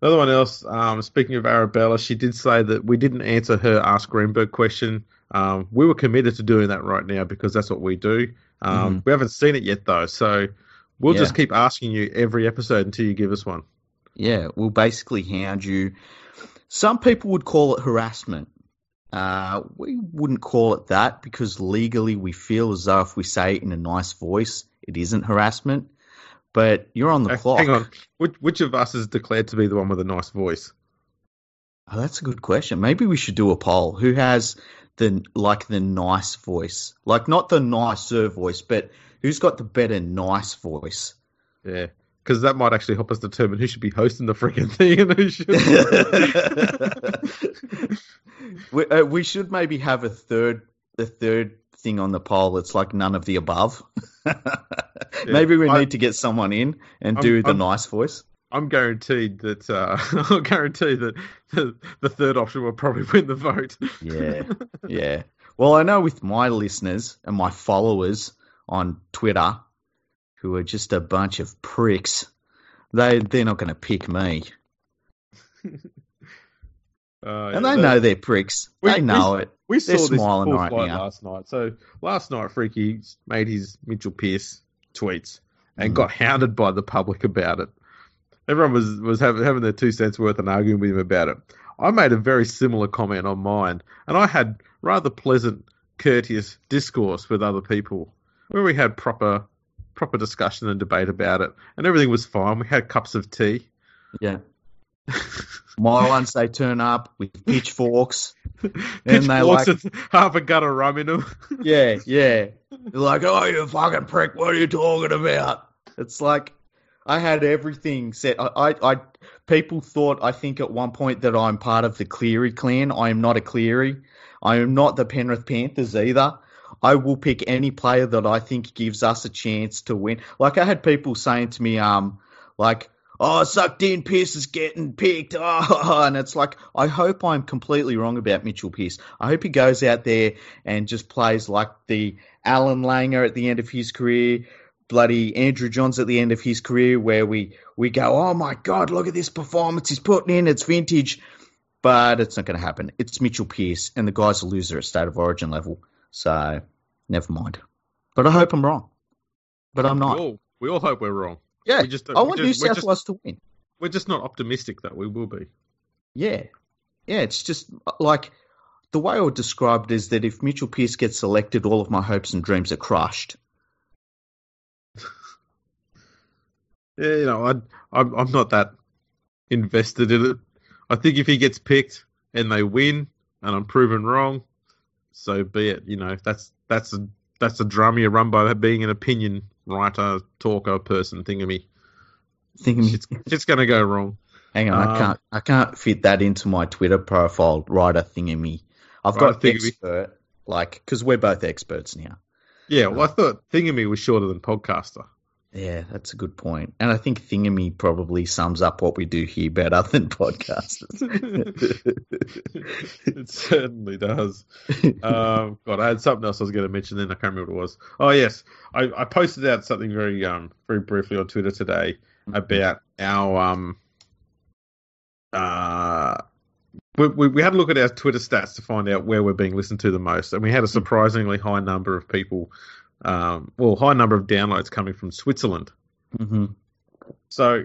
the 0.00 0.06
other 0.08 0.16
one 0.16 0.28
else, 0.28 0.64
um, 0.66 1.00
speaking 1.02 1.36
of 1.36 1.46
Arabella, 1.46 1.98
she 1.98 2.14
did 2.14 2.34
say 2.34 2.62
that 2.62 2.84
we 2.84 2.96
didn't 2.96 3.22
answer 3.22 3.56
her 3.56 3.80
Ask 3.80 4.10
Greenberg 4.10 4.52
question. 4.52 5.04
Um, 5.30 5.68
we 5.72 5.86
were 5.86 5.94
committed 5.94 6.36
to 6.36 6.42
doing 6.42 6.68
that 6.68 6.84
right 6.84 7.04
now 7.04 7.24
because 7.24 7.52
that's 7.52 7.70
what 7.70 7.80
we 7.80 7.96
do. 7.96 8.32
Um, 8.62 9.02
We 9.04 9.12
haven't 9.12 9.30
seen 9.30 9.54
it 9.56 9.62
yet 9.64 9.84
though, 9.84 10.06
so 10.06 10.48
we'll 11.00 11.14
Yeah. 11.14 11.20
just 11.20 11.34
keep 11.34 11.52
asking 11.52 11.92
you 11.92 12.10
every 12.14 12.46
episode 12.46 12.86
until 12.86 13.04
you 13.06 13.14
give 13.14 13.32
us 13.32 13.44
one. 13.44 13.62
Yeah, 14.14 14.48
we'll 14.54 14.70
basically 14.70 15.22
hound 15.22 15.64
you. 15.64 15.92
Some 16.68 16.98
people 16.98 17.30
would 17.32 17.44
call 17.44 17.76
it 17.76 17.82
harassment. 17.82 18.48
Uh, 19.12 19.62
we 19.76 19.98
wouldn't 20.12 20.40
call 20.40 20.74
it 20.74 20.88
that 20.88 21.22
because 21.22 21.60
legally 21.60 22.16
we 22.16 22.32
feel 22.32 22.72
as 22.72 22.84
though 22.84 23.00
if 23.00 23.16
we 23.16 23.22
say 23.24 23.56
it 23.56 23.62
in 23.62 23.72
a 23.72 23.76
nice 23.76 24.12
voice, 24.14 24.64
it 24.82 24.96
isn't 24.96 25.24
harassment. 25.24 25.88
But 26.56 26.88
you're 26.94 27.10
on 27.10 27.22
the 27.22 27.34
Uh, 27.34 27.36
clock. 27.36 27.58
Hang 27.58 27.68
on, 27.68 27.86
which, 28.16 28.34
which 28.40 28.62
of 28.62 28.74
us 28.74 28.94
is 28.94 29.08
declared 29.08 29.48
to 29.48 29.56
be 29.56 29.66
the 29.66 29.76
one 29.76 29.90
with 29.90 30.00
a 30.00 30.04
nice 30.04 30.30
voice? 30.30 30.72
Oh, 31.86 32.00
that's 32.00 32.22
a 32.22 32.24
good 32.24 32.40
question. 32.40 32.80
Maybe 32.80 33.04
we 33.04 33.18
should 33.18 33.34
do 33.34 33.50
a 33.50 33.58
poll. 33.58 33.92
Who 33.92 34.14
has 34.14 34.56
the 34.96 35.22
like 35.34 35.66
the 35.66 35.80
nice 35.80 36.36
voice? 36.36 36.94
Like 37.04 37.28
not 37.28 37.50
the 37.50 37.60
nicer 37.60 38.28
voice, 38.28 38.62
but 38.62 38.90
who's 39.20 39.38
got 39.38 39.58
the 39.58 39.64
better 39.64 40.00
nice 40.00 40.54
voice? 40.54 41.12
Yeah, 41.62 41.88
because 42.24 42.40
that 42.40 42.56
might 42.56 42.72
actually 42.72 42.94
help 42.94 43.10
us 43.10 43.18
determine 43.18 43.58
who 43.58 43.66
should 43.66 43.82
be 43.82 43.90
hosting 43.90 44.24
the 44.24 44.34
freaking 44.34 44.72
thing 44.72 44.98
and 44.98 45.12
who 45.12 45.28
should. 45.28 45.48
we, 48.72 48.86
uh, 48.86 49.04
we 49.04 49.22
should 49.22 49.52
maybe 49.52 49.76
have 49.76 50.04
a 50.04 50.08
third 50.08 50.62
the 50.96 51.04
third 51.04 51.58
thing 51.86 52.00
on 52.00 52.10
the 52.10 52.18
poll. 52.18 52.58
It's 52.58 52.74
like 52.74 52.92
none 52.92 53.14
of 53.14 53.24
the 53.24 53.36
above. 53.36 53.80
maybe 55.26 55.56
we 55.56 55.68
I- 55.68 55.78
need 55.78 55.92
to 55.92 55.98
get 55.98 56.16
someone 56.16 56.52
in 56.52 56.80
and 57.00 57.16
I'm- 57.18 57.22
do 57.22 57.42
the 57.42 57.50
I'm- 57.50 57.58
nice 57.58 57.86
voice. 57.86 58.24
I'm 58.50 58.68
guaranteed 58.68 59.40
that 59.40 59.68
uh, 59.68 59.96
I'll 60.30 60.40
guarantee 60.40 60.94
that 60.94 61.14
the, 61.52 61.76
the 62.00 62.08
third 62.08 62.36
option 62.36 62.62
will 62.62 62.72
probably 62.72 63.02
win 63.12 63.26
the 63.26 63.34
vote. 63.34 63.76
Yeah, 64.00 64.42
yeah. 64.88 65.22
Well, 65.58 65.74
I 65.74 65.82
know 65.82 66.00
with 66.00 66.22
my 66.22 66.48
listeners 66.48 67.18
and 67.24 67.36
my 67.36 67.50
followers 67.50 68.32
on 68.68 69.00
Twitter, 69.12 69.58
who 70.40 70.54
are 70.56 70.62
just 70.62 70.92
a 70.92 71.00
bunch 71.00 71.40
of 71.40 71.60
pricks, 71.60 72.26
they 72.92 73.18
they're 73.18 73.44
not 73.44 73.58
going 73.58 73.68
to 73.68 73.74
pick 73.74 74.08
me, 74.08 74.44
Uh, 77.26 77.48
and 77.48 77.54
yeah, 77.64 77.70
they 77.74 77.76
that- 77.76 77.82
know 77.82 78.00
they're 78.00 78.16
pricks. 78.16 78.68
We- 78.80 78.92
they 78.92 79.00
know 79.00 79.34
it. 79.36 79.50
we 79.68 79.78
they're 79.80 79.98
saw 79.98 80.06
this 80.08 80.20
full 80.20 80.52
right 80.52 80.70
flight 80.70 80.88
now. 80.88 81.02
last 81.02 81.22
night. 81.24 81.48
So 81.48 81.72
last 82.00 82.30
night, 82.30 82.52
Freaky 82.52 83.00
made 83.26 83.48
his 83.48 83.76
Mitchell 83.84 84.12
Pearce 84.12 84.60
tweets 84.94 85.40
and 85.76 85.90
Mhm. 85.92 85.96
got 85.96 86.12
hounded 86.12 86.54
by 86.54 86.70
the 86.70 86.82
public 86.82 87.24
about 87.24 87.58
it. 87.60 87.68
Everyone 88.48 88.72
was 88.72 89.00
was 89.00 89.18
having, 89.18 89.42
having 89.42 89.62
their 89.62 89.72
two 89.72 89.90
cents 89.90 90.18
worth 90.20 90.38
and 90.38 90.48
arguing 90.48 90.78
with 90.78 90.90
him 90.90 90.98
about 91.00 91.26
it. 91.28 91.36
I 91.80 91.90
made 91.90 92.12
a 92.12 92.16
very 92.16 92.44
similar 92.46 92.86
comment 92.86 93.26
on 93.26 93.40
mine, 93.40 93.82
and 94.06 94.16
I 94.16 94.26
had 94.28 94.62
rather 94.82 95.10
pleasant, 95.10 95.64
courteous 95.98 96.56
discourse 96.68 97.28
with 97.28 97.42
other 97.42 97.60
people 97.60 98.14
where 98.48 98.62
we 98.62 98.72
had 98.74 98.96
proper 98.96 99.44
proper 99.96 100.16
discussion 100.18 100.68
and 100.68 100.78
debate 100.78 101.08
about 101.08 101.40
it, 101.40 101.50
and 101.76 101.86
everything 101.86 102.10
was 102.10 102.24
fine. 102.24 102.58
We 102.60 102.66
had 102.66 102.88
cups 102.88 103.14
of 103.16 103.30
tea. 103.30 103.66
Yeah. 104.20 104.38
My 105.78 106.08
ones, 106.08 106.32
they 106.32 106.48
turn 106.48 106.80
up 106.80 107.12
with 107.18 107.44
pitchforks. 107.44 108.34
And 109.04 109.24
they 109.24 109.42
like- 109.42 109.68
half 110.10 110.34
a 110.34 110.40
gut 110.40 110.62
of 110.62 110.70
rum 110.74 110.98
in 110.98 111.06
them. 111.06 111.26
Yeah, 111.62 111.98
yeah. 112.06 112.46
They're 112.70 113.00
like, 113.00 113.22
oh, 113.22 113.44
you 113.44 113.66
fucking 113.66 114.06
prick, 114.06 114.34
what 114.34 114.54
are 114.54 114.58
you 114.58 114.66
talking 114.66 115.12
about? 115.12 115.68
It's 115.98 116.20
like, 116.20 116.52
I 117.04 117.18
had 117.18 117.44
everything 117.44 118.14
set. 118.14 118.40
I, 118.40 118.46
I, 118.56 118.92
I, 118.92 118.96
people 119.46 119.80
thought, 119.80 120.18
I 120.22 120.32
think 120.32 120.60
at 120.60 120.70
one 120.70 120.90
point 120.92 121.20
that 121.20 121.36
I'm 121.36 121.58
part 121.58 121.84
of 121.84 121.98
the 121.98 122.04
Cleary 122.04 122.52
clan. 122.52 122.90
I 122.90 123.10
am 123.10 123.20
not 123.20 123.36
a 123.36 123.40
Cleary. 123.40 124.02
I 124.42 124.56
am 124.56 124.74
not 124.74 124.96
the 124.96 125.04
Penrith 125.04 125.46
Panthers 125.46 125.94
either. 125.94 126.38
I 126.82 126.96
will 126.96 127.16
pick 127.16 127.44
any 127.46 127.70
player 127.70 128.06
that 128.06 128.26
I 128.26 128.40
think 128.40 128.74
gives 128.74 129.02
us 129.02 129.24
a 129.24 129.28
chance 129.28 129.82
to 129.82 129.94
win. 129.94 130.20
Like 130.38 130.58
I 130.58 130.64
had 130.64 130.82
people 130.82 131.14
saying 131.14 131.50
to 131.50 131.62
me, 131.62 131.78
um, 131.78 132.18
like, 132.58 132.90
oh, 133.20 133.44
sucked 133.44 133.82
in, 133.82 134.02
Pearce 134.02 134.36
is 134.36 134.46
getting 134.46 134.92
picked. 134.92 135.34
Oh, 135.38 136.02
and 136.06 136.16
it's 136.16 136.36
like, 136.36 136.56
I 136.74 136.86
hope 136.86 137.24
I'm 137.24 137.42
completely 137.42 137.96
wrong 137.96 138.18
about 138.18 138.44
Mitchell 138.44 138.70
Pearce. 138.70 138.98
I 139.20 139.28
hope 139.28 139.42
he 139.42 139.48
goes 139.48 139.82
out 139.82 140.04
there 140.04 140.34
and 140.64 140.88
just 140.88 141.08
plays 141.08 141.48
like 141.48 141.70
the 141.86 142.16
Allan 142.44 142.82
Langer 142.82 143.26
at 143.26 143.34
the 143.34 143.48
end 143.48 143.60
of 143.60 143.68
his 143.68 143.92
career, 143.92 144.46
bloody 144.88 145.36
Andrew 145.36 145.68
Johns 145.68 145.98
at 145.98 146.06
the 146.06 146.20
end 146.20 146.32
of 146.32 146.40
his 146.40 146.60
career, 146.60 146.98
where 146.98 147.26
we, 147.26 147.56
we 147.76 147.90
go, 147.90 148.28
oh 148.28 148.34
my 148.34 148.54
God, 148.54 148.90
look 148.90 149.08
at 149.08 149.14
this 149.14 149.28
performance 149.28 149.88
he's 149.88 149.98
putting 149.98 150.36
in. 150.36 150.46
It's 150.46 150.64
vintage. 150.64 151.20
But 151.82 152.20
it's 152.20 152.36
not 152.36 152.46
going 152.46 152.58
to 152.58 152.66
happen. 152.66 152.90
It's 152.98 153.20
Mitchell 153.20 153.46
Pearce, 153.46 153.92
and 153.94 154.08
the 154.08 154.12
guy's 154.12 154.42
a 154.42 154.46
loser 154.46 154.78
at 154.78 154.84
State 154.84 155.06
of 155.06 155.18
Origin 155.18 155.50
level. 155.50 155.80
So, 156.10 156.62
never 157.08 157.32
mind. 157.32 157.60
But 158.16 158.26
I 158.26 158.30
hope 158.30 158.52
I'm 158.52 158.64
wrong. 158.64 158.88
But 159.72 159.86
I'm 159.86 159.98
not. 159.98 160.16
We 160.16 160.22
all, 160.22 160.40
we 160.58 160.68
all 160.70 160.80
hope 160.80 161.00
we're 161.00 161.12
wrong. 161.12 161.36
Yeah, 161.66 161.82
We 161.82 161.88
just- 161.88 162.08
I 162.08 162.22
want 162.22 162.38
just- 162.38 162.60
New 162.60 162.64
we're 162.64 162.68
South 162.68 162.76
just- 162.76 162.86
Wales 162.86 163.04
to 163.04 163.20
win. 163.24 163.40
We're 163.78 163.88
just 163.88 164.08
not 164.08 164.22
optimistic 164.22 164.80
that 164.82 164.96
we 164.96 165.06
will 165.06 165.26
be. 165.26 165.46
Yeah, 166.14 166.44
yeah. 167.06 167.20
It's 167.20 167.42
just 167.42 167.68
like 168.00 168.30
the 168.92 168.98
way 169.00 169.16
I 169.16 169.20
would 169.20 169.34
describe 169.34 169.84
it 169.84 169.90
is 169.90 170.08
that 170.10 170.24
if 170.24 170.42
Mitchell 170.42 170.68
Pearce 170.68 170.96
gets 170.96 171.18
selected, 171.18 171.66
all 171.66 171.82
of 171.82 171.90
my 171.90 172.00
hopes 172.00 172.32
and 172.32 172.42
dreams 172.42 172.72
are 172.72 172.78
crushed. 172.78 173.36
Yeah, 176.98 177.14
you 177.16 177.26
know, 177.26 177.44
I, 177.44 177.50
I'm 177.92 178.14
I'm 178.14 178.32
not 178.32 178.50
that 178.50 178.72
invested 179.50 180.10
in 180.10 180.24
it. 180.24 180.36
I 180.88 180.96
think 180.96 181.18
if 181.18 181.26
he 181.26 181.36
gets 181.36 181.58
picked 181.58 182.06
and 182.32 182.50
they 182.50 182.62
win, 182.62 183.08
and 183.42 183.54
I'm 183.54 183.66
proven 183.66 184.04
wrong, 184.04 184.42
so 185.12 185.44
be 185.44 185.68
it. 185.68 185.82
You 185.86 185.96
know, 185.96 186.16
that's 186.24 186.52
that's 186.68 186.94
a 186.94 187.06
that's 187.38 187.60
a 187.60 187.66
drum 187.66 187.98
you 187.98 188.08
run 188.08 188.30
by 188.30 188.54
being 188.54 188.82
an 188.82 188.88
opinion 188.88 189.42
writer, 189.66 190.20
talker, 190.38 190.78
person, 190.78 191.24
thingamy. 191.24 191.64
Thinking, 192.58 192.94
It's 192.94 193.06
it's 193.26 193.44
going 193.44 193.58
to 193.58 193.66
go 193.66 193.82
wrong. 193.82 194.16
hang 194.54 194.70
on, 194.70 194.88
I 194.88 194.92
um, 194.92 194.98
can't, 194.98 195.20
I 195.32 195.40
can't 195.40 195.78
fit 195.78 196.02
that 196.02 196.22
into 196.22 196.48
my 196.48 196.64
Twitter 196.66 196.98
profile. 196.98 197.64
Writer 197.68 198.02
thingamy. 198.02 198.62
I've 199.04 199.18
got 199.18 199.40
thingamy. 199.40 199.68
expert, 199.68 200.18
like 200.46 200.82
because 200.84 201.04
we're 201.04 201.18
both 201.18 201.44
experts 201.44 201.96
now. 201.96 202.18
Yeah, 202.68 202.86
well, 202.86 203.02
I 203.02 203.06
thought 203.08 203.44
thingamy 203.52 203.88
was 203.88 203.98
shorter 203.98 204.26
than 204.26 204.40
podcaster. 204.40 205.06
Yeah, 205.56 205.84
that's 205.90 206.12
a 206.12 206.16
good 206.16 206.36
point. 206.36 206.74
And 206.78 206.90
I 206.90 206.98
think 206.98 207.22
Thingamy 207.22 207.78
probably 207.78 208.26
sums 208.26 208.60
up 208.60 208.82
what 208.82 208.98
we 208.98 209.06
do 209.06 209.24
here 209.24 209.50
better 209.50 209.80
than 209.80 210.08
podcasters. 210.10 211.00
it 213.06 213.30
certainly 213.30 213.96
does. 213.96 214.44
Um, 215.02 215.58
God, 215.64 215.80
I 215.80 215.88
had 215.88 216.02
something 216.02 216.26
else 216.26 216.42
I 216.42 216.44
was 216.44 216.50
going 216.50 216.66
to 216.66 216.72
mention. 216.72 216.98
Then 216.98 217.10
I 217.10 217.14
can't 217.14 217.34
remember 217.34 217.54
what 217.54 217.58
it 217.58 217.62
was. 217.62 217.78
Oh 217.98 218.10
yes, 218.10 218.44
I, 218.74 218.90
I 218.94 219.06
posted 219.06 219.46
out 219.46 219.64
something 219.64 219.90
very 219.90 220.26
um 220.26 220.52
very 220.68 220.80
briefly 220.80 221.16
on 221.16 221.26
Twitter 221.26 221.50
today 221.50 221.96
about 222.30 222.82
our 222.98 223.38
um 223.38 223.78
uh. 225.32 226.18
We, 226.98 227.08
we, 227.08 227.28
we 227.28 227.42
had 227.42 227.52
a 227.52 227.58
look 227.58 227.70
at 227.70 227.76
our 227.76 227.90
Twitter 227.90 228.18
stats 228.18 228.54
to 228.54 228.62
find 228.62 228.88
out 228.88 229.04
where 229.04 229.22
we're 229.22 229.34
being 229.34 229.54
listened 229.54 229.80
to 229.80 229.90
the 229.90 229.98
most, 229.98 230.32
and 230.32 230.42
we 230.42 230.50
had 230.50 230.64
a 230.64 230.68
surprisingly 230.68 231.36
high 231.36 231.60
number 231.60 231.94
of 231.94 232.08
people, 232.08 232.50
um, 233.04 233.52
well, 233.58 233.76
high 233.76 233.92
number 233.92 234.16
of 234.16 234.26
downloads 234.26 234.70
coming 234.70 234.94
from 234.94 235.10
Switzerland. 235.12 235.70
hmm 236.16 236.46
So 237.28 237.64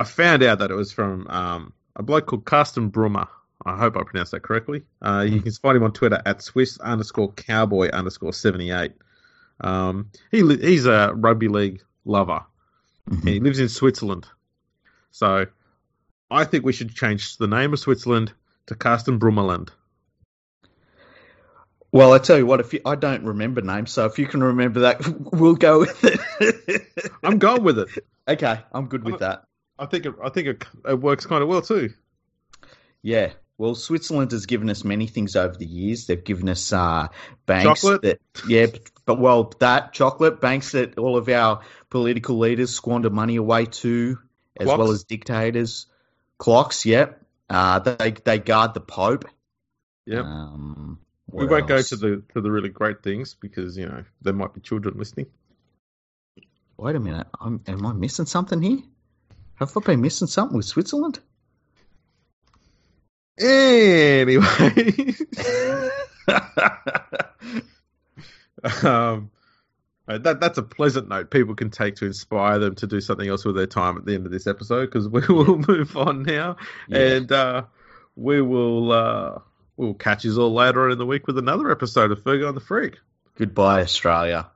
I 0.00 0.04
found 0.04 0.42
out 0.42 0.58
that 0.60 0.70
it 0.70 0.74
was 0.74 0.92
from 0.92 1.26
um, 1.28 1.72
a 1.96 2.02
bloke 2.02 2.26
called 2.26 2.44
Carsten 2.44 2.90
Brummer. 2.90 3.28
I 3.64 3.76
hope 3.76 3.96
I 3.96 4.02
pronounced 4.02 4.32
that 4.32 4.40
correctly. 4.42 4.82
Uh, 5.00 5.24
you 5.28 5.40
can 5.40 5.52
find 5.52 5.76
him 5.76 5.84
on 5.84 5.92
Twitter 5.92 6.20
at 6.26 6.42
Swiss 6.42 6.78
underscore 6.80 7.30
cowboy 7.32 7.90
underscore 7.90 8.32
78. 8.32 8.92
Um, 9.60 10.10
he 10.32 10.42
li- 10.42 10.60
he's 10.60 10.86
a 10.86 11.12
rugby 11.14 11.46
league 11.46 11.82
lover. 12.04 12.40
Mhm. 13.08 13.28
He 13.28 13.38
lives 13.40 13.60
in 13.60 13.68
Switzerland. 13.68 14.26
So 15.12 15.46
I 16.30 16.44
think 16.44 16.64
we 16.64 16.72
should 16.72 16.92
change 16.94 17.36
the 17.36 17.46
name 17.46 17.72
of 17.72 17.78
Switzerland 17.78 18.32
to 18.66 18.74
Carsten 18.74 19.20
Brummerland. 19.20 19.68
Well, 21.92 22.14
I 22.14 22.18
tell 22.18 22.38
you 22.38 22.46
what, 22.46 22.60
if 22.60 22.72
you, 22.72 22.80
I 22.86 22.94
don't 22.94 23.24
remember 23.24 23.60
names, 23.60 23.92
so 23.92 24.06
if 24.06 24.18
you 24.18 24.26
can 24.26 24.42
remember 24.42 24.80
that, 24.80 25.06
we'll 25.32 25.54
go 25.54 25.80
with 25.80 26.02
it. 26.02 27.10
I'm 27.22 27.38
going 27.38 27.62
with 27.62 27.78
it. 27.78 27.88
okay, 28.26 28.60
I'm 28.72 28.86
good 28.86 29.04
with 29.04 29.20
that. 29.20 29.44
I 29.78 29.86
think 29.86 30.06
it, 30.06 30.14
I 30.22 30.30
think 30.30 30.48
it, 30.48 30.64
it 30.88 31.00
works 31.00 31.26
kind 31.26 31.42
of 31.42 31.48
well 31.48 31.60
too. 31.60 31.92
Yeah. 33.02 33.32
Well, 33.58 33.74
Switzerland 33.74 34.32
has 34.32 34.46
given 34.46 34.70
us 34.70 34.84
many 34.84 35.06
things 35.06 35.36
over 35.36 35.54
the 35.54 35.66
years. 35.66 36.06
They've 36.06 36.22
given 36.22 36.48
us 36.48 36.72
uh, 36.72 37.08
banks 37.46 37.82
Chocolate. 37.82 38.02
that, 38.02 38.20
yeah, 38.48 38.66
but, 38.66 38.90
but 39.04 39.18
well, 39.20 39.52
that 39.60 39.92
chocolate 39.92 40.40
banks 40.40 40.72
that 40.72 40.98
all 40.98 41.16
of 41.16 41.28
our 41.28 41.60
political 41.90 42.38
leaders 42.38 42.74
squander 42.74 43.10
money 43.10 43.36
away 43.36 43.66
to, 43.66 44.18
as 44.58 44.66
Clocks. 44.66 44.78
well 44.78 44.90
as 44.90 45.04
dictators. 45.04 45.86
Clocks, 46.38 46.86
yep. 46.86 47.22
Uh, 47.50 47.80
they 47.80 48.12
they 48.12 48.38
guard 48.38 48.72
the 48.74 48.80
Pope. 48.80 49.26
Yep. 50.06 50.24
Um, 50.24 50.98
we 51.32 51.46
won't 51.46 51.66
go 51.66 51.80
to 51.80 51.96
the 51.96 52.22
to 52.34 52.40
the 52.40 52.50
really 52.50 52.68
great 52.68 53.02
things 53.02 53.34
because 53.34 53.76
you 53.76 53.86
know 53.86 54.04
there 54.20 54.32
might 54.32 54.52
be 54.54 54.60
children 54.60 54.94
listening. 54.98 55.26
Wait 56.76 56.96
a 56.96 57.00
minute. 57.00 57.26
I'm, 57.40 57.60
am 57.66 57.86
I 57.86 57.92
missing 57.92 58.26
something 58.26 58.60
here? 58.60 58.78
Have 59.56 59.76
I 59.76 59.80
been 59.80 60.00
missing 60.00 60.26
something 60.26 60.56
with 60.56 60.66
Switzerland? 60.66 61.20
Anyway, 63.40 64.44
um, 68.82 69.30
uh, 70.08 70.18
that 70.18 70.38
that's 70.40 70.58
a 70.58 70.62
pleasant 70.62 71.08
note 71.08 71.30
people 71.30 71.54
can 71.54 71.70
take 71.70 71.96
to 71.96 72.06
inspire 72.06 72.58
them 72.58 72.74
to 72.76 72.86
do 72.86 73.00
something 73.00 73.28
else 73.28 73.44
with 73.44 73.56
their 73.56 73.66
time 73.66 73.96
at 73.96 74.04
the 74.04 74.14
end 74.14 74.26
of 74.26 74.32
this 74.32 74.46
episode 74.46 74.86
because 74.86 75.08
we 75.08 75.20
will 75.28 75.58
move 75.66 75.96
on 75.96 76.22
now 76.24 76.56
Yeah. 76.88 76.98
and 76.98 77.32
uh, 77.32 77.62
we 78.16 78.42
will 78.42 78.92
uh, 78.92 79.38
we'll 79.76 79.94
catch 79.94 80.24
you 80.24 80.36
all 80.40 80.52
later 80.52 80.84
on 80.84 80.92
in 80.92 80.98
the 80.98 81.06
week 81.06 81.26
with 81.26 81.38
another 81.38 81.70
episode 81.70 82.10
of 82.12 82.22
Fergo 82.22 82.48
and 82.48 82.56
the 82.56 82.60
Freak. 82.60 82.98
Goodbye, 83.36 83.82
Australia. 83.82 84.51